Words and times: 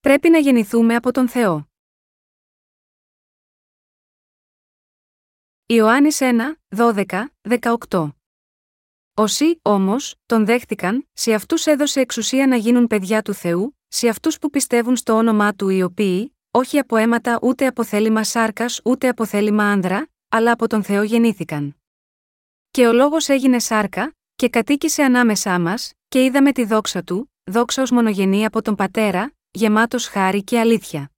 Πρέπει 0.00 0.30
να 0.30 0.38
γεννηθούμε 0.38 0.94
από 0.94 1.12
τον 1.12 1.28
Θεό. 1.28 1.68
Ιωάννης 5.66 6.18
1, 6.20 6.60
12, 6.76 7.04
18 7.88 8.08
Όσοι, 9.14 9.58
όμως, 9.62 10.14
τον 10.26 10.44
δέχτηκαν, 10.44 11.08
σε 11.12 11.34
αυτούς 11.34 11.66
έδωσε 11.66 12.00
εξουσία 12.00 12.46
να 12.46 12.56
γίνουν 12.56 12.86
παιδιά 12.86 13.22
του 13.22 13.34
Θεού, 13.34 13.78
σε 13.88 14.08
αυτούς 14.08 14.38
που 14.38 14.50
πιστεύουν 14.50 14.96
στο 14.96 15.12
όνομά 15.12 15.54
του 15.54 15.68
οι 15.68 15.82
οποίοι, 15.82 16.36
όχι 16.50 16.78
από 16.78 16.96
αίματα 16.96 17.38
ούτε 17.42 17.66
από 17.66 17.84
θέλημα 17.84 18.24
σάρκας 18.24 18.80
ούτε 18.84 19.08
από 19.08 19.26
θέλημα 19.26 19.64
άνδρα, 19.64 20.08
αλλά 20.28 20.52
από 20.52 20.66
τον 20.66 20.82
Θεό 20.82 21.02
γεννήθηκαν. 21.02 21.76
Και 22.70 22.86
ο 22.86 22.92
λόγος 22.92 23.28
έγινε 23.28 23.58
σάρκα, 23.58 24.16
και 24.36 24.48
κατοίκησε 24.48 25.02
ανάμεσά 25.02 25.58
μας, 25.58 25.92
και 26.08 26.24
είδαμε 26.24 26.52
τη 26.52 26.64
δόξα 26.64 27.02
του, 27.02 27.32
δόξα 27.44 27.82
ως 27.82 27.90
μονογενή 27.90 28.44
από 28.44 28.62
τον 28.62 28.74
πατέρα, 28.74 29.32
γεμάτος 29.50 30.06
χάρη 30.06 30.44
και 30.44 30.58
αλήθεια. 30.58 31.10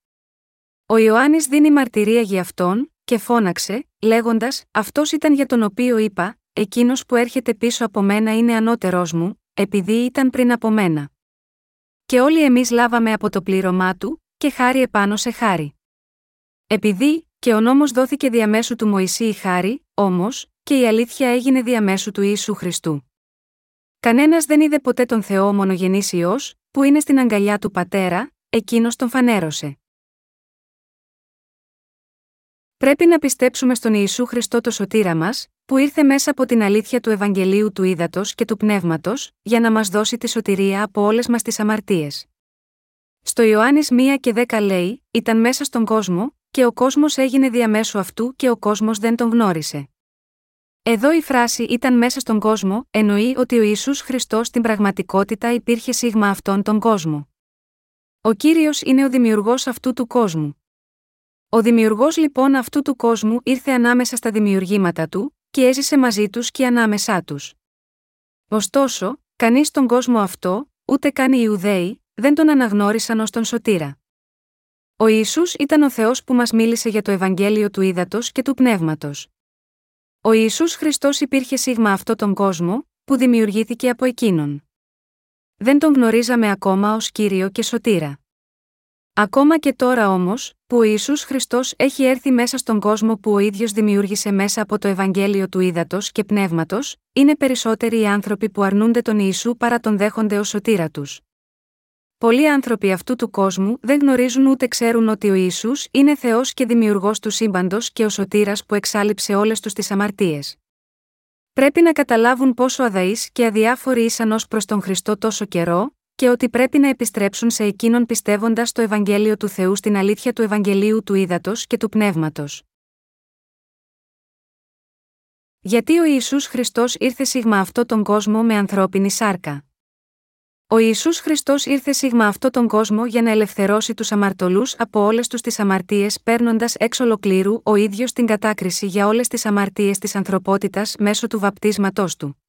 Ο 0.86 0.96
Ιωάννης 0.96 1.46
δίνει 1.46 1.70
μαρτυρία 1.70 2.20
για 2.20 2.40
αυτόν, 2.40 2.92
και 3.04 3.18
φώναξε, 3.18 3.88
λέγοντας: 4.02 4.64
Αυτός 4.70 5.12
ήταν 5.12 5.34
για 5.34 5.46
τον 5.46 5.62
οποίο 5.62 5.98
είπα: 5.98 6.38
Εκείνος 6.52 7.06
που 7.06 7.16
έρχεται 7.16 7.54
πίσω 7.54 7.84
από 7.84 8.02
μένα 8.02 8.36
είναι 8.36 8.54
ανώτερός 8.54 9.12
μου, 9.12 9.42
επειδή 9.54 9.92
ήταν 9.92 10.30
πριν 10.30 10.52
από 10.52 10.70
μένα. 10.70 11.10
Και 12.06 12.20
όλοι 12.20 12.44
εμείς 12.44 12.70
λάβαμε 12.70 13.12
από 13.12 13.30
το 13.30 13.42
πλήρωμά 13.42 13.96
του, 13.96 14.22
και 14.36 14.50
χάρη 14.50 14.80
επάνω 14.80 15.16
σε 15.16 15.30
χάρη. 15.30 15.74
Επειδή, 16.66 17.28
και 17.38 17.54
ο 17.54 17.60
νόμος 17.60 17.90
δόθηκε 17.90 18.30
διαμέσου 18.30 18.76
του 18.76 18.86
Μωυσή 18.86 19.24
η 19.24 19.32
χάρη, 19.32 19.86
όμως, 19.94 20.46
και 20.62 20.78
η 20.78 20.86
αλήθεια 20.86 21.28
έγινε 21.28 21.62
διαμέσου 21.62 22.10
του 22.10 22.22
Ιησού 22.22 22.54
Χριστού. 22.54 23.11
Κανένας 24.02 24.44
δεν 24.44 24.60
είδε 24.60 24.78
ποτέ 24.78 25.04
τον 25.04 25.22
Θεό 25.22 25.52
μονογενής 25.52 26.12
ιό, 26.12 26.36
που 26.70 26.82
είναι 26.82 27.00
στην 27.00 27.18
αγκαλιά 27.18 27.58
του 27.58 27.70
πατέρα, 27.70 28.30
εκείνος 28.48 28.96
τον 28.96 29.08
φανέρωσε. 29.08 29.78
Πρέπει 32.76 33.06
να 33.06 33.18
πιστέψουμε 33.18 33.74
στον 33.74 33.94
Ιησού 33.94 34.26
Χριστό 34.26 34.60
το 34.60 34.70
σωτήρα 34.70 35.14
μας, 35.14 35.48
που 35.64 35.76
ήρθε 35.76 36.02
μέσα 36.02 36.30
από 36.30 36.44
την 36.44 36.62
αλήθεια 36.62 37.00
του 37.00 37.10
Ευαγγελίου 37.10 37.72
του 37.72 37.82
Ήδατος 37.82 38.34
και 38.34 38.44
του 38.44 38.56
Πνεύματος, 38.56 39.30
για 39.42 39.60
να 39.60 39.70
μας 39.70 39.88
δώσει 39.88 40.18
τη 40.18 40.28
σωτηρία 40.28 40.82
από 40.82 41.02
όλες 41.02 41.28
μας 41.28 41.42
τις 41.42 41.60
αμαρτίες. 41.60 42.26
Στο 43.22 43.42
Ιωάννης 43.42 43.90
1 43.90 44.16
και 44.20 44.32
10 44.34 44.60
λέει: 44.60 45.04
Ήταν 45.10 45.40
μέσα 45.40 45.64
στον 45.64 45.84
κόσμο, 45.84 46.36
και 46.50 46.64
ο 46.64 46.72
κόσμος 46.72 47.16
έγινε 47.16 47.50
διαμέσου 47.50 47.98
αυτού 47.98 48.34
και 48.36 48.50
ο 48.50 48.56
κόσμος 48.56 48.98
δεν 48.98 49.16
τον 49.16 49.30
γνώρισε. 49.30 49.91
Εδώ 50.84 51.12
η 51.12 51.22
φράση 51.22 51.62
ήταν 51.62 51.98
μέσα 51.98 52.20
στον 52.20 52.40
κόσμο, 52.40 52.86
εννοεί 52.90 53.34
ότι 53.36 53.58
ο 53.58 53.62
Ιησούς 53.62 54.00
Χριστός 54.00 54.46
στην 54.46 54.62
πραγματικότητα 54.62 55.52
υπήρχε 55.52 55.92
σίγμα 55.92 56.28
αυτόν 56.28 56.62
τον 56.62 56.80
κόσμο. 56.80 57.28
Ο 58.20 58.32
κύριος 58.32 58.80
είναι 58.82 59.04
ο 59.04 59.08
δημιουργός 59.08 59.66
αυτού 59.66 59.92
του 59.92 60.06
κόσμου. 60.06 60.62
Ο 61.48 61.62
δημιουργός 61.62 62.16
λοιπόν 62.16 62.54
αυτού 62.54 62.82
του 62.82 62.96
κόσμου 62.96 63.40
ήρθε 63.42 63.72
ανάμεσα 63.72 64.16
στα 64.16 64.30
δημιουργήματα 64.30 65.08
του, 65.08 65.36
και 65.50 65.66
έζησε 65.66 65.98
μαζί 65.98 66.28
τους 66.28 66.50
και 66.50 66.66
ανάμεσά 66.66 67.22
τους. 67.22 67.54
Ωστόσο, 68.48 69.22
κανείς 69.36 69.68
στον 69.68 69.86
κόσμο 69.86 70.18
αυτό, 70.18 70.70
ούτε 70.84 71.10
καν 71.10 71.32
οι 71.32 71.40
Ιουδαίοι, 71.42 72.02
δεν 72.14 72.34
τον 72.34 72.50
αναγνώρισαν 72.50 73.20
ως 73.20 73.30
τον 73.30 73.44
σωτήρα. 73.44 73.98
Ο 74.96 75.06
Ισού 75.06 75.42
ήταν 75.58 75.82
ο 75.82 75.90
Θεός 75.90 76.24
που 76.24 76.34
μας 76.34 76.50
μίλησε 76.50 76.88
για 76.88 77.02
το 77.02 77.10
Ευαγγέλιο 77.10 77.70
του 77.70 77.80
Ήδατος 77.80 78.32
και 78.32 78.42
του 78.42 78.54
Πνεύματος. 78.54 79.26
Ο 80.24 80.32
Ισού 80.32 80.68
Χριστός 80.68 81.20
υπήρχε 81.20 81.56
σίγμα 81.56 81.92
αυτό 81.92 82.14
τον 82.14 82.34
κόσμο, 82.34 82.86
που 83.04 83.16
δημιουργήθηκε 83.16 83.88
από 83.88 84.04
εκείνον. 84.04 84.62
Δεν 85.56 85.78
τον 85.78 85.94
γνωρίζαμε 85.94 86.50
ακόμα 86.50 86.94
ως 86.94 87.10
κύριο 87.10 87.48
και 87.50 87.62
σωτήρα. 87.62 88.18
Ακόμα 89.12 89.58
και 89.58 89.72
τώρα 89.72 90.10
όμως, 90.10 90.52
που 90.66 90.76
ο 90.76 90.82
Ισού 90.82 91.16
Χριστός 91.18 91.74
έχει 91.76 92.04
έρθει 92.04 92.30
μέσα 92.30 92.58
στον 92.58 92.80
κόσμο 92.80 93.16
που 93.16 93.32
ο 93.32 93.38
ίδιος 93.38 93.72
δημιούργησε 93.72 94.30
μέσα 94.30 94.62
από 94.62 94.78
το 94.78 94.88
Ευαγγέλιο 94.88 95.48
του 95.48 95.60
Ήδατος 95.60 96.12
και 96.12 96.24
Πνεύματος, 96.24 96.96
είναι 97.12 97.36
περισσότεροι 97.36 98.00
οι 98.00 98.06
άνθρωποι 98.06 98.50
που 98.50 98.62
αρνούνται 98.62 99.00
τον 99.00 99.18
Ιησού 99.18 99.56
παρά 99.56 99.80
τον 99.80 99.96
δέχονται 99.96 100.38
ως 100.38 100.48
σωτήρα 100.48 100.90
τους. 100.90 101.20
Πολλοί 102.22 102.50
άνθρωποι 102.50 102.92
αυτού 102.92 103.16
του 103.16 103.30
κόσμου 103.30 103.78
δεν 103.80 104.00
γνωρίζουν 104.00 104.46
ούτε 104.46 104.66
ξέρουν 104.66 105.08
ότι 105.08 105.30
ο 105.30 105.34
Ισού 105.34 105.70
είναι 105.90 106.16
Θεός 106.16 106.52
και 106.54 106.66
δημιουργός 106.66 107.18
του 107.18 107.30
σύμπαντος 107.30 107.92
και 107.92 108.04
ο 108.04 108.08
σωτήρας 108.08 108.64
που 108.66 108.74
εξάλληψε 108.74 109.34
όλες 109.34 109.60
τους 109.60 109.72
τις 109.72 109.90
αμαρτίες. 109.90 110.56
Πρέπει 111.52 111.82
να 111.82 111.92
καταλάβουν 111.92 112.54
πόσο 112.54 112.82
αδαείς 112.82 113.30
και 113.32 113.46
αδιάφοροι 113.46 114.04
ήσαν 114.04 114.32
ως 114.32 114.48
προς 114.48 114.64
τον 114.64 114.82
Χριστό 114.82 115.18
τόσο 115.18 115.44
καιρό, 115.44 115.96
και 116.14 116.28
ότι 116.28 116.48
πρέπει 116.48 116.78
να 116.78 116.88
επιστρέψουν 116.88 117.50
σε 117.50 117.64
εκείνον 117.64 118.06
πιστεύοντας 118.06 118.72
το 118.72 118.82
Ευαγγέλιο 118.82 119.36
του 119.36 119.48
Θεού 119.48 119.76
στην 119.76 119.96
αλήθεια 119.96 120.32
του 120.32 120.42
Ευαγγελίου 120.42 121.02
του 121.02 121.14
Ήδατος 121.14 121.66
και 121.66 121.76
του 121.76 121.88
Πνεύματος. 121.88 122.62
Γιατί 125.60 125.98
ο 125.98 126.04
Ιησούς 126.04 126.46
Χριστός 126.46 126.94
ήρθε 126.94 127.24
σίγμα 127.24 127.58
αυτό 127.58 127.86
τον 127.86 128.04
κόσμο 128.04 128.42
με 128.42 128.54
ανθρώπινη 128.54 129.10
σάρκα; 129.10 129.64
Ο 130.72 130.78
Ιησούς 130.78 131.18
Χριστός 131.18 131.66
ήρθε 131.66 131.92
σίγμα 131.92 132.26
αυτό 132.26 132.50
τον 132.50 132.68
κόσμο 132.68 133.06
για 133.06 133.22
να 133.22 133.30
ελευθερώσει 133.30 133.94
τους 133.94 134.12
αμαρτωλούς 134.12 134.74
από 134.78 135.00
όλες 135.00 135.28
τους 135.28 135.40
τις 135.40 135.58
αμαρτίες, 135.58 136.20
παίρνοντας 136.20 136.74
εξ 136.74 137.00
ολοκλήρου 137.00 137.60
ο 137.62 137.74
ίδιος 137.74 138.12
την 138.12 138.26
κατάκριση 138.26 138.86
για 138.86 139.06
όλες 139.06 139.28
τις 139.28 139.46
αμαρτίες 139.46 139.98
της 139.98 140.14
ανθρωπότητας 140.14 140.94
μέσω 140.98 141.26
του 141.26 141.38
βαπτίσματός 141.38 142.16
του. 142.16 142.42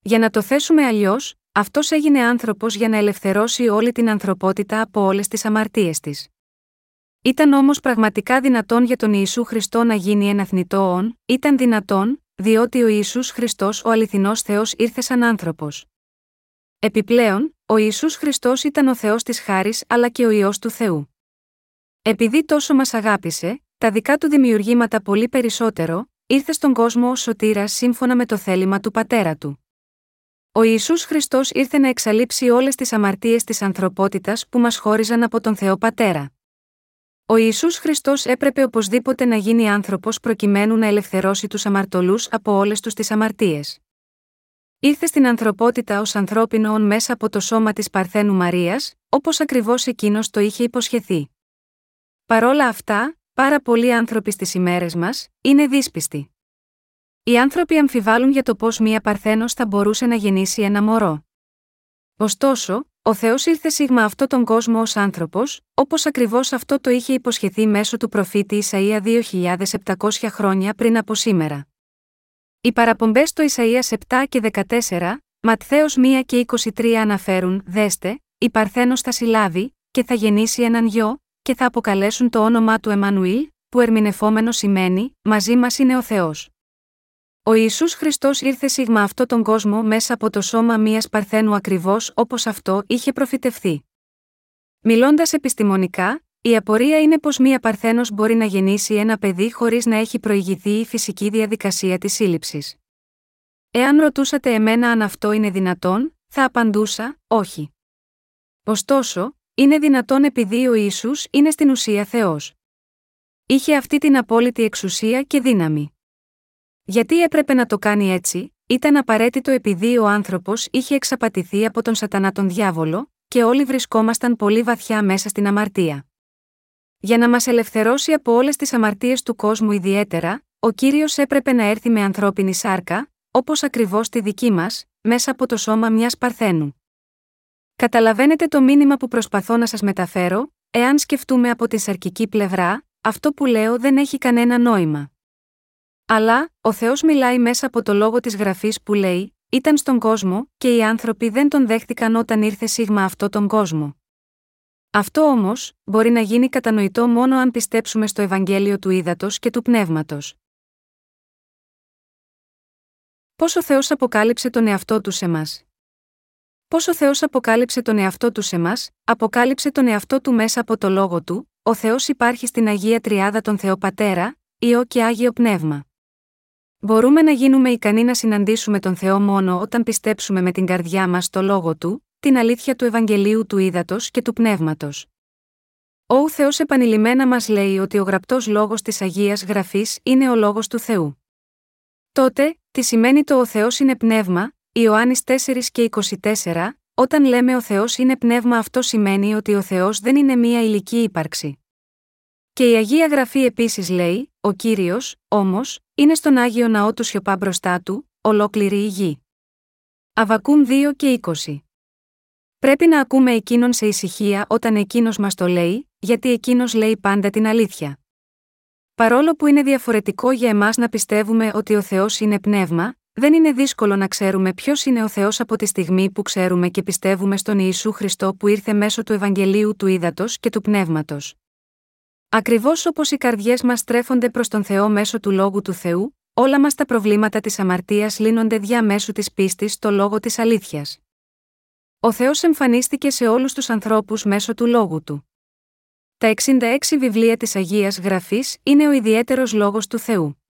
Για 0.00 0.18
να 0.18 0.30
το 0.30 0.42
θέσουμε 0.42 0.84
αλλιώς, 0.84 1.34
αυτός 1.52 1.90
έγινε 1.90 2.20
άνθρωπος 2.20 2.74
για 2.74 2.88
να 2.88 2.96
ελευθερώσει 2.96 3.68
όλη 3.68 3.92
την 3.92 4.10
ανθρωπότητα 4.10 4.80
από 4.80 5.00
όλες 5.00 5.28
τις 5.28 5.44
αμαρτίες 5.44 6.00
της. 6.00 6.28
Ήταν 7.22 7.52
όμως 7.52 7.80
πραγματικά 7.80 8.40
δυνατόν 8.40 8.84
για 8.84 8.96
τον 8.96 9.12
Ιησού 9.12 9.44
Χριστό 9.44 9.84
να 9.84 9.94
γίνει 9.94 10.28
ένα 10.28 10.44
θνητό 10.44 10.92
όν, 10.92 11.18
ήταν 11.26 11.56
δυνατόν, 11.56 12.22
διότι 12.34 12.82
ο 12.82 12.86
Ιησούς 12.86 13.30
Χριστός 13.30 13.84
ο 13.84 13.90
αληθινός 13.90 14.42
Θεός 14.42 14.72
ήρθε 14.72 15.00
σαν 15.00 15.22
άνθρωπος. 15.22 15.86
Επιπλέον, 16.86 17.56
ο 17.66 17.76
Ισού 17.76 18.10
Χριστός 18.10 18.64
ήταν 18.64 18.86
ο 18.86 18.94
Θεός 18.94 19.22
της 19.22 19.40
χάρης 19.40 19.84
αλλά 19.86 20.08
και 20.08 20.26
ο 20.26 20.30
ιό 20.30 20.50
του 20.60 20.70
Θεού. 20.70 21.14
Επειδή 22.02 22.44
τόσο 22.44 22.74
μας 22.74 22.94
αγάπησε, 22.94 23.62
τα 23.78 23.90
δικά 23.90 24.16
του 24.16 24.28
δημιουργήματα 24.28 25.02
πολύ 25.02 25.28
περισσότερο, 25.28 26.10
ήρθε 26.26 26.52
στον 26.52 26.74
κόσμο 26.74 27.10
ω 27.10 27.16
σωτήρας 27.16 27.72
σύμφωνα 27.72 28.16
με 28.16 28.26
το 28.26 28.36
θέλημα 28.36 28.80
του 28.80 28.90
πατέρα 28.90 29.36
του. 29.36 29.64
Ο 30.52 30.62
Ιησούς 30.62 31.04
Χριστός 31.04 31.50
ήρθε 31.50 31.78
να 31.78 31.88
εξαλείψει 31.88 32.50
όλες 32.50 32.74
τις 32.74 32.92
αμαρτίες 32.92 33.44
της 33.44 33.62
ανθρωπότητας 33.62 34.48
που 34.48 34.58
μας 34.58 34.78
χώριζαν 34.78 35.22
από 35.22 35.40
τον 35.40 35.56
Θεό 35.56 35.76
Πατέρα. 35.76 36.32
Ο 37.26 37.36
Ιησούς 37.36 37.78
Χριστός 37.78 38.24
έπρεπε 38.24 38.62
οπωσδήποτε 38.62 39.24
να 39.24 39.36
γίνει 39.36 39.70
άνθρωπος 39.70 40.20
προκειμένου 40.20 40.76
να 40.76 40.86
ελευθερώσει 40.86 41.46
τους 41.46 41.66
αμαρτωλούς 41.66 42.28
από 42.30 42.52
όλες 42.52 42.80
τους 42.80 42.94
τις 42.94 43.10
αμαρτίες. 43.10 43.83
Ήρθε 44.84 45.06
στην 45.06 45.26
ανθρωπότητα 45.26 46.00
ως 46.00 46.14
ανθρώπινο 46.14 46.72
όν 46.72 46.82
μέσα 46.86 47.12
από 47.12 47.28
το 47.28 47.40
σώμα 47.40 47.72
της 47.72 47.90
Παρθένου 47.90 48.34
Μαρίας, 48.34 48.94
όπως 49.08 49.40
ακριβώς 49.40 49.86
εκείνος 49.86 50.30
το 50.30 50.40
είχε 50.40 50.62
υποσχεθεί. 50.64 51.30
Παρόλα 52.26 52.68
αυτά, 52.68 53.16
πάρα 53.34 53.60
πολλοί 53.60 53.94
άνθρωποι 53.94 54.30
στις 54.30 54.54
ημέρες 54.54 54.94
μας 54.94 55.28
είναι 55.40 55.66
δύσπιστοι. 55.66 56.34
Οι 57.22 57.38
άνθρωποι 57.38 57.78
αμφιβάλλουν 57.78 58.30
για 58.30 58.42
το 58.42 58.54
πώς 58.54 58.78
μία 58.78 59.00
Παρθένος 59.00 59.52
θα 59.52 59.66
μπορούσε 59.66 60.06
να 60.06 60.14
γεννήσει 60.14 60.62
ένα 60.62 60.82
μωρό. 60.82 61.24
Ωστόσο, 62.16 62.86
ο 63.02 63.14
Θεός 63.14 63.46
ήρθε 63.46 63.68
σίγμα 63.68 64.04
αυτό 64.04 64.26
τον 64.26 64.44
κόσμο 64.44 64.80
ως 64.80 64.96
άνθρωπος, 64.96 65.60
όπως 65.74 66.06
ακριβώς 66.06 66.52
αυτό 66.52 66.80
το 66.80 66.90
είχε 66.90 67.12
υποσχεθεί 67.12 67.66
μέσω 67.66 67.96
του 67.96 68.08
προφήτη 68.08 68.62
Ισαΐα 68.70 69.00
2.700 69.02 70.28
χρόνια 70.30 70.74
πριν 70.74 70.96
από 70.96 71.14
σήμερα. 71.14 71.66
Οι 72.66 72.72
παραπομπές 72.72 73.28
στο 73.28 73.44
Ισαΐας 73.48 73.96
7 74.08 74.24
και 74.28 74.40
14, 74.88 75.16
Ματθαίος 75.40 75.96
1 75.98 76.22
και 76.26 76.44
23 76.74 76.92
αναφέρουν: 76.92 77.62
Δέστε, 77.66 78.20
η 78.38 78.50
Παρθένος 78.50 79.00
θα 79.00 79.12
συλλάβει, 79.12 79.76
και 79.90 80.04
θα 80.04 80.14
γεννήσει 80.14 80.62
έναν 80.62 80.86
γιο, 80.86 81.18
και 81.42 81.54
θα 81.54 81.66
αποκαλέσουν 81.66 82.30
το 82.30 82.44
όνομά 82.44 82.78
του 82.78 82.90
Εμμανουήλ, 82.90 83.48
που 83.68 83.80
ερμηνευόμενος 83.80 84.56
σημαίνει: 84.56 85.16
Μαζί 85.22 85.56
μας 85.56 85.78
είναι 85.78 85.96
ο 85.96 86.02
Θεός. 86.02 86.50
Ο 87.42 87.54
Ιησούς 87.54 87.94
Χριστός 87.94 88.40
ήρθε 88.40 88.68
σίγμα 88.68 89.02
αυτό 89.02 89.26
τον 89.26 89.42
κόσμο 89.42 89.82
μέσα 89.82 90.14
από 90.14 90.30
το 90.30 90.40
σώμα 90.40 90.76
μια 90.76 91.06
Παρθένου 91.10 91.54
ακριβώς 91.54 92.12
όπως 92.14 92.46
αυτό 92.46 92.82
είχε 92.86 93.12
προφητευθεί. 93.12 93.84
Μιλώντας 94.80 95.32
επιστημονικά, 95.32 96.22
η 96.46 96.56
απορία 96.56 97.00
είναι 97.00 97.18
πως 97.18 97.38
μία 97.38 97.60
Παρθένος 97.60 98.10
μπορεί 98.10 98.34
να 98.34 98.44
γεννήσει 98.44 98.94
ένα 98.94 99.18
παιδί 99.18 99.52
χωρίς 99.52 99.86
να 99.86 99.96
έχει 99.96 100.18
προηγηθεί 100.18 100.70
η 100.70 100.84
φυσική 100.84 101.28
διαδικασία 101.28 101.98
της 101.98 102.12
σύλληψης. 102.12 102.76
Εάν 103.70 104.00
ρωτούσατε 104.00 104.54
εμένα 104.54 104.90
αν 104.90 105.02
αυτό 105.02 105.32
είναι 105.32 105.50
δυνατόν, 105.50 106.16
θα 106.26 106.44
απαντούσα, 106.44 107.18
όχι. 107.26 107.72
Ωστόσο, 108.64 109.36
είναι 109.54 109.78
δυνατόν 109.78 110.24
επειδή 110.24 110.66
ο 110.66 110.74
Ιησούς 110.74 111.26
είναι 111.30 111.50
στην 111.50 111.70
ουσία 111.70 112.04
Θεός. 112.04 112.52
Είχε 113.46 113.76
αυτή 113.76 113.98
την 113.98 114.16
απόλυτη 114.16 114.62
εξουσία 114.62 115.22
και 115.22 115.40
δύναμη. 115.40 115.94
Γιατί 116.84 117.22
έπρεπε 117.22 117.54
να 117.54 117.66
το 117.66 117.78
κάνει 117.78 118.10
έτσι, 118.10 118.54
ήταν 118.66 118.96
απαραίτητο 118.96 119.50
επειδή 119.50 119.98
ο 119.98 120.06
άνθρωπος 120.06 120.68
είχε 120.70 120.94
εξαπατηθεί 120.94 121.66
από 121.66 121.82
τον 121.82 121.94
Σατανά 121.94 122.32
τον 122.32 122.48
διάβολο, 122.48 123.12
και 123.28 123.44
όλοι 123.44 123.64
βρισκόμασταν 123.64 124.36
πολύ 124.36 124.62
βαθιά 124.62 125.02
μέσα 125.02 125.28
στην 125.28 125.46
αμαρτία. 125.46 126.06
Για 127.04 127.18
να 127.18 127.28
μας 127.28 127.46
ελευθερώσει 127.46 128.12
από 128.12 128.32
όλες 128.32 128.56
τις 128.56 128.72
αμαρτίες 128.72 129.22
του 129.22 129.36
κόσμου 129.36 129.72
ιδιαίτερα, 129.72 130.42
ο 130.58 130.70
κύριος 130.70 131.18
έπρεπε 131.18 131.52
να 131.52 131.64
έρθει 131.64 131.90
με 131.90 132.00
ανθρώπινη 132.00 132.54
σάρκα, 132.54 133.10
όπως 133.30 133.62
ακριβώς 133.62 134.08
τη 134.08 134.20
δική 134.20 134.50
μας, 134.50 134.84
μέσα 135.00 135.30
από 135.30 135.46
το 135.46 135.56
σώμα 135.56 135.88
μιας 135.90 136.18
Παρθένου. 136.18 136.80
Καταλαβαίνετε 137.76 138.46
το 138.46 138.60
μήνυμα 138.62 138.96
που 138.96 139.08
προσπαθώ 139.08 139.56
να 139.56 139.66
σας 139.66 139.80
μεταφέρω, 139.80 140.52
εάν 140.70 140.98
σκεφτούμε 140.98 141.50
από 141.50 141.68
τη 141.68 141.78
σαρκική 141.78 142.28
πλευρά, 142.28 142.84
αυτό 143.00 143.32
που 143.32 143.46
λέω 143.46 143.78
δεν 143.78 143.96
έχει 143.96 144.18
κανένα 144.18 144.58
νόημα. 144.58 145.10
Αλλά, 146.06 146.48
ο 146.60 146.72
Θεός 146.72 147.02
μιλάει 147.02 147.38
μέσα 147.38 147.66
από 147.66 147.82
το 147.82 147.94
λόγο 147.94 148.20
της 148.20 148.36
γραφής 148.36 148.82
που 148.82 148.94
λέει: 148.94 149.36
Ήταν 149.48 149.76
στον 149.76 149.98
κόσμο, 149.98 150.48
και 150.58 150.76
οι 150.76 150.84
άνθρωποι 150.84 151.28
δεν 151.28 151.48
τον 151.48 151.66
δέχτηκαν 151.66 152.14
όταν 152.14 152.42
ήρθε 152.42 152.66
σίγμα 152.66 153.04
αυτό 153.04 153.28
τον 153.28 153.48
κόσμο. 153.48 153.96
Αυτό 154.96 155.20
όμως, 155.20 155.72
μπορεί 155.84 156.10
να 156.10 156.20
γίνει 156.20 156.48
κατανοητό 156.48 157.08
μόνο 157.08 157.36
αν 157.36 157.50
πιστέψουμε 157.50 158.06
στο 158.06 158.22
Ευαγγέλιο 158.22 158.78
του 158.78 158.90
Ήδατος 158.90 159.38
και 159.38 159.50
του 159.50 159.62
Πνεύματος. 159.62 160.34
Πώ 163.36 163.44
ο 163.44 163.62
Θεός 163.62 163.90
αποκάλυψε 163.90 164.50
τον 164.50 164.66
εαυτό 164.66 165.00
του 165.00 165.10
σε 165.10 165.28
μας; 165.28 165.64
Πώ 166.68 166.76
ο 166.90 166.94
Θεός 166.94 167.22
αποκάλυψε 167.22 167.82
τον 167.82 167.98
εαυτό 167.98 168.32
του 168.32 168.42
σε 168.42 168.58
μας, 168.58 168.90
αποκάλυψε 169.04 169.70
τον 169.70 169.86
εαυτό 169.86 170.20
του 170.20 170.32
μέσα 170.32 170.60
από 170.60 170.78
το 170.78 170.88
λόγο 170.88 171.22
του, 171.22 171.50
ο 171.62 171.74
Θεός 171.74 172.08
υπάρχει 172.08 172.46
στην 172.46 172.68
Αγία 172.68 173.00
Τριάδα 173.00 173.40
τον 173.40 173.58
Θεό 173.58 173.76
Πατέρα, 173.76 174.36
Υιό 174.58 174.84
και 174.84 175.04
Άγιο 175.04 175.32
Πνεύμα. 175.32 175.84
Μπορούμε 176.78 177.22
να 177.22 177.30
γίνουμε 177.30 177.70
ικανοί 177.70 178.04
να 178.04 178.14
συναντήσουμε 178.14 178.80
τον 178.80 178.96
Θεό 178.96 179.20
μόνο 179.20 179.60
όταν 179.60 179.82
πιστέψουμε 179.82 180.40
με 180.40 180.52
την 180.52 180.66
καρδιά 180.66 181.08
μας 181.08 181.30
το 181.30 181.42
λόγο 181.42 181.76
του, 181.76 182.03
την 182.24 182.36
αλήθεια 182.36 182.76
του 182.76 182.84
Ευαγγελίου 182.84 183.46
του 183.46 183.58
Ήδατος 183.58 184.10
και 184.10 184.22
του 184.22 184.32
Πνεύματος. 184.32 185.06
Ο 186.06 186.30
Θεός 186.30 186.58
επανειλημμένα 186.58 187.26
μας 187.26 187.48
λέει 187.48 187.78
ότι 187.78 187.98
ο 187.98 188.02
γραπτός 188.02 188.46
λόγος 188.46 188.82
της 188.82 189.02
Αγίας 189.02 189.44
Γραφής 189.44 189.98
είναι 190.02 190.30
ο 190.30 190.34
λόγος 190.34 190.68
του 190.68 190.78
Θεού. 190.78 191.22
Τότε, 192.12 192.58
τι 192.70 192.82
σημαίνει 192.82 193.24
το 193.24 193.38
Ο 193.38 193.46
Θεός 193.46 193.78
είναι 193.78 193.96
πνεύμα, 193.96 194.52
Ιωάννης 194.72 195.22
4 195.24 195.68
και 195.72 195.82
24, 195.82 196.68
όταν 196.94 197.24
λέμε 197.24 197.56
Ο 197.56 197.60
Θεός 197.60 197.96
είναι 197.96 198.16
πνεύμα, 198.16 198.58
αυτό 198.58 198.82
σημαίνει 198.82 199.34
ότι 199.34 199.54
ο 199.54 199.62
Θεός 199.62 199.98
δεν 199.98 200.16
είναι 200.16 200.36
μία 200.36 200.62
ηλική 200.62 201.02
ύπαρξη. 201.02 201.58
Και 202.52 202.70
η 202.70 202.74
Αγία 202.74 203.06
Γραφή 203.06 203.44
επίσης 203.44 203.88
λέει: 203.88 204.32
Ο 204.40 204.52
κύριος, 204.52 205.16
όμως, 205.28 205.80
είναι 205.94 206.14
στον 206.14 206.36
άγιο 206.36 206.68
ναό 206.68 206.92
του 206.92 207.02
σιωπά 207.02 207.36
μπροστά 207.36 207.80
του, 207.80 208.10
ολόκληρη 208.20 208.82
η 208.82 208.86
γη. 208.86 209.18
Αβακούμ 210.12 210.62
2 210.66 210.92
και 210.96 211.20
20. 211.22 211.63
Πρέπει 212.64 212.86
να 212.86 213.00
ακούμε 213.00 213.32
εκείνον 213.32 213.72
σε 213.72 213.86
ησυχία 213.86 214.46
όταν 214.48 214.76
εκείνος 214.76 215.18
μας 215.18 215.34
το 215.34 215.46
λέει, 215.46 215.88
γιατί 215.98 216.32
εκείνος 216.32 216.74
λέει 216.74 216.96
πάντα 216.96 217.30
την 217.30 217.46
αλήθεια. 217.46 217.98
Παρόλο 218.94 219.34
που 219.34 219.46
είναι 219.46 219.62
διαφορετικό 219.62 220.30
για 220.30 220.48
εμάς 220.48 220.76
να 220.76 220.88
πιστεύουμε 220.88 221.50
ότι 221.54 221.74
ο 221.74 221.82
Θεός 221.82 222.20
είναι 222.20 222.40
πνεύμα, 222.40 222.94
δεν 223.12 223.34
είναι 223.34 223.52
δύσκολο 223.52 223.96
να 223.96 224.08
ξέρουμε 224.08 224.54
ποιος 224.54 224.84
είναι 224.84 225.02
ο 225.02 225.08
Θεός 225.08 225.40
από 225.40 225.56
τη 225.56 225.66
στιγμή 225.66 226.10
που 226.10 226.22
ξέρουμε 226.22 226.68
και 226.68 226.82
πιστεύουμε 226.82 227.36
στον 227.36 227.58
Ιησού 227.58 227.92
Χριστό 227.92 228.34
που 228.34 228.48
ήρθε 228.48 228.72
μέσω 228.72 229.02
του 229.02 229.12
Ευαγγελίου 229.12 229.76
του 229.76 229.86
Ήδατος 229.86 230.38
και 230.38 230.50
του 230.50 230.60
Πνεύματος. 230.60 231.34
Ακριβώς 232.28 232.86
όπως 232.86 233.10
οι 233.10 233.16
καρδιές 233.16 233.62
μας 233.62 233.78
στρέφονται 233.78 234.30
προς 234.30 234.48
τον 234.48 234.64
Θεό 234.64 234.88
μέσω 234.88 235.20
του 235.20 235.30
λόγου 235.30 235.62
του 235.62 235.72
Θεού, 235.72 236.16
όλα 236.34 236.60
μας 236.60 236.74
τα 236.74 236.84
προβλήματα 236.84 237.40
της 237.40 237.58
αμαρτίας 237.58 238.18
λύνονται 238.18 238.58
διαμέσου 238.58 239.12
της 239.12 239.32
πίστης 239.32 239.72
στο 239.72 239.90
λόγο 239.90 240.20
της 240.20 240.38
αλήθειας. 240.38 241.03
Ο 242.04 242.12
Θεός 242.12 242.42
εμφανίστηκε 242.42 243.10
σε 243.10 243.28
όλους 243.28 243.52
τους 243.52 243.70
ανθρώπους 243.70 244.24
μέσω 244.24 244.54
του 244.54 244.66
λόγου 244.66 245.02
του. 245.02 245.28
Τα 246.16 246.34
66 246.42 246.76
βιβλία 246.98 247.36
της 247.36 247.56
Αγίας 247.56 247.98
Γραφής 247.98 248.56
είναι 248.62 248.88
ο 248.88 248.92
ιδιαίτερος 248.92 249.52
λόγος 249.52 249.86
του 249.86 249.98
Θεού. 249.98 250.42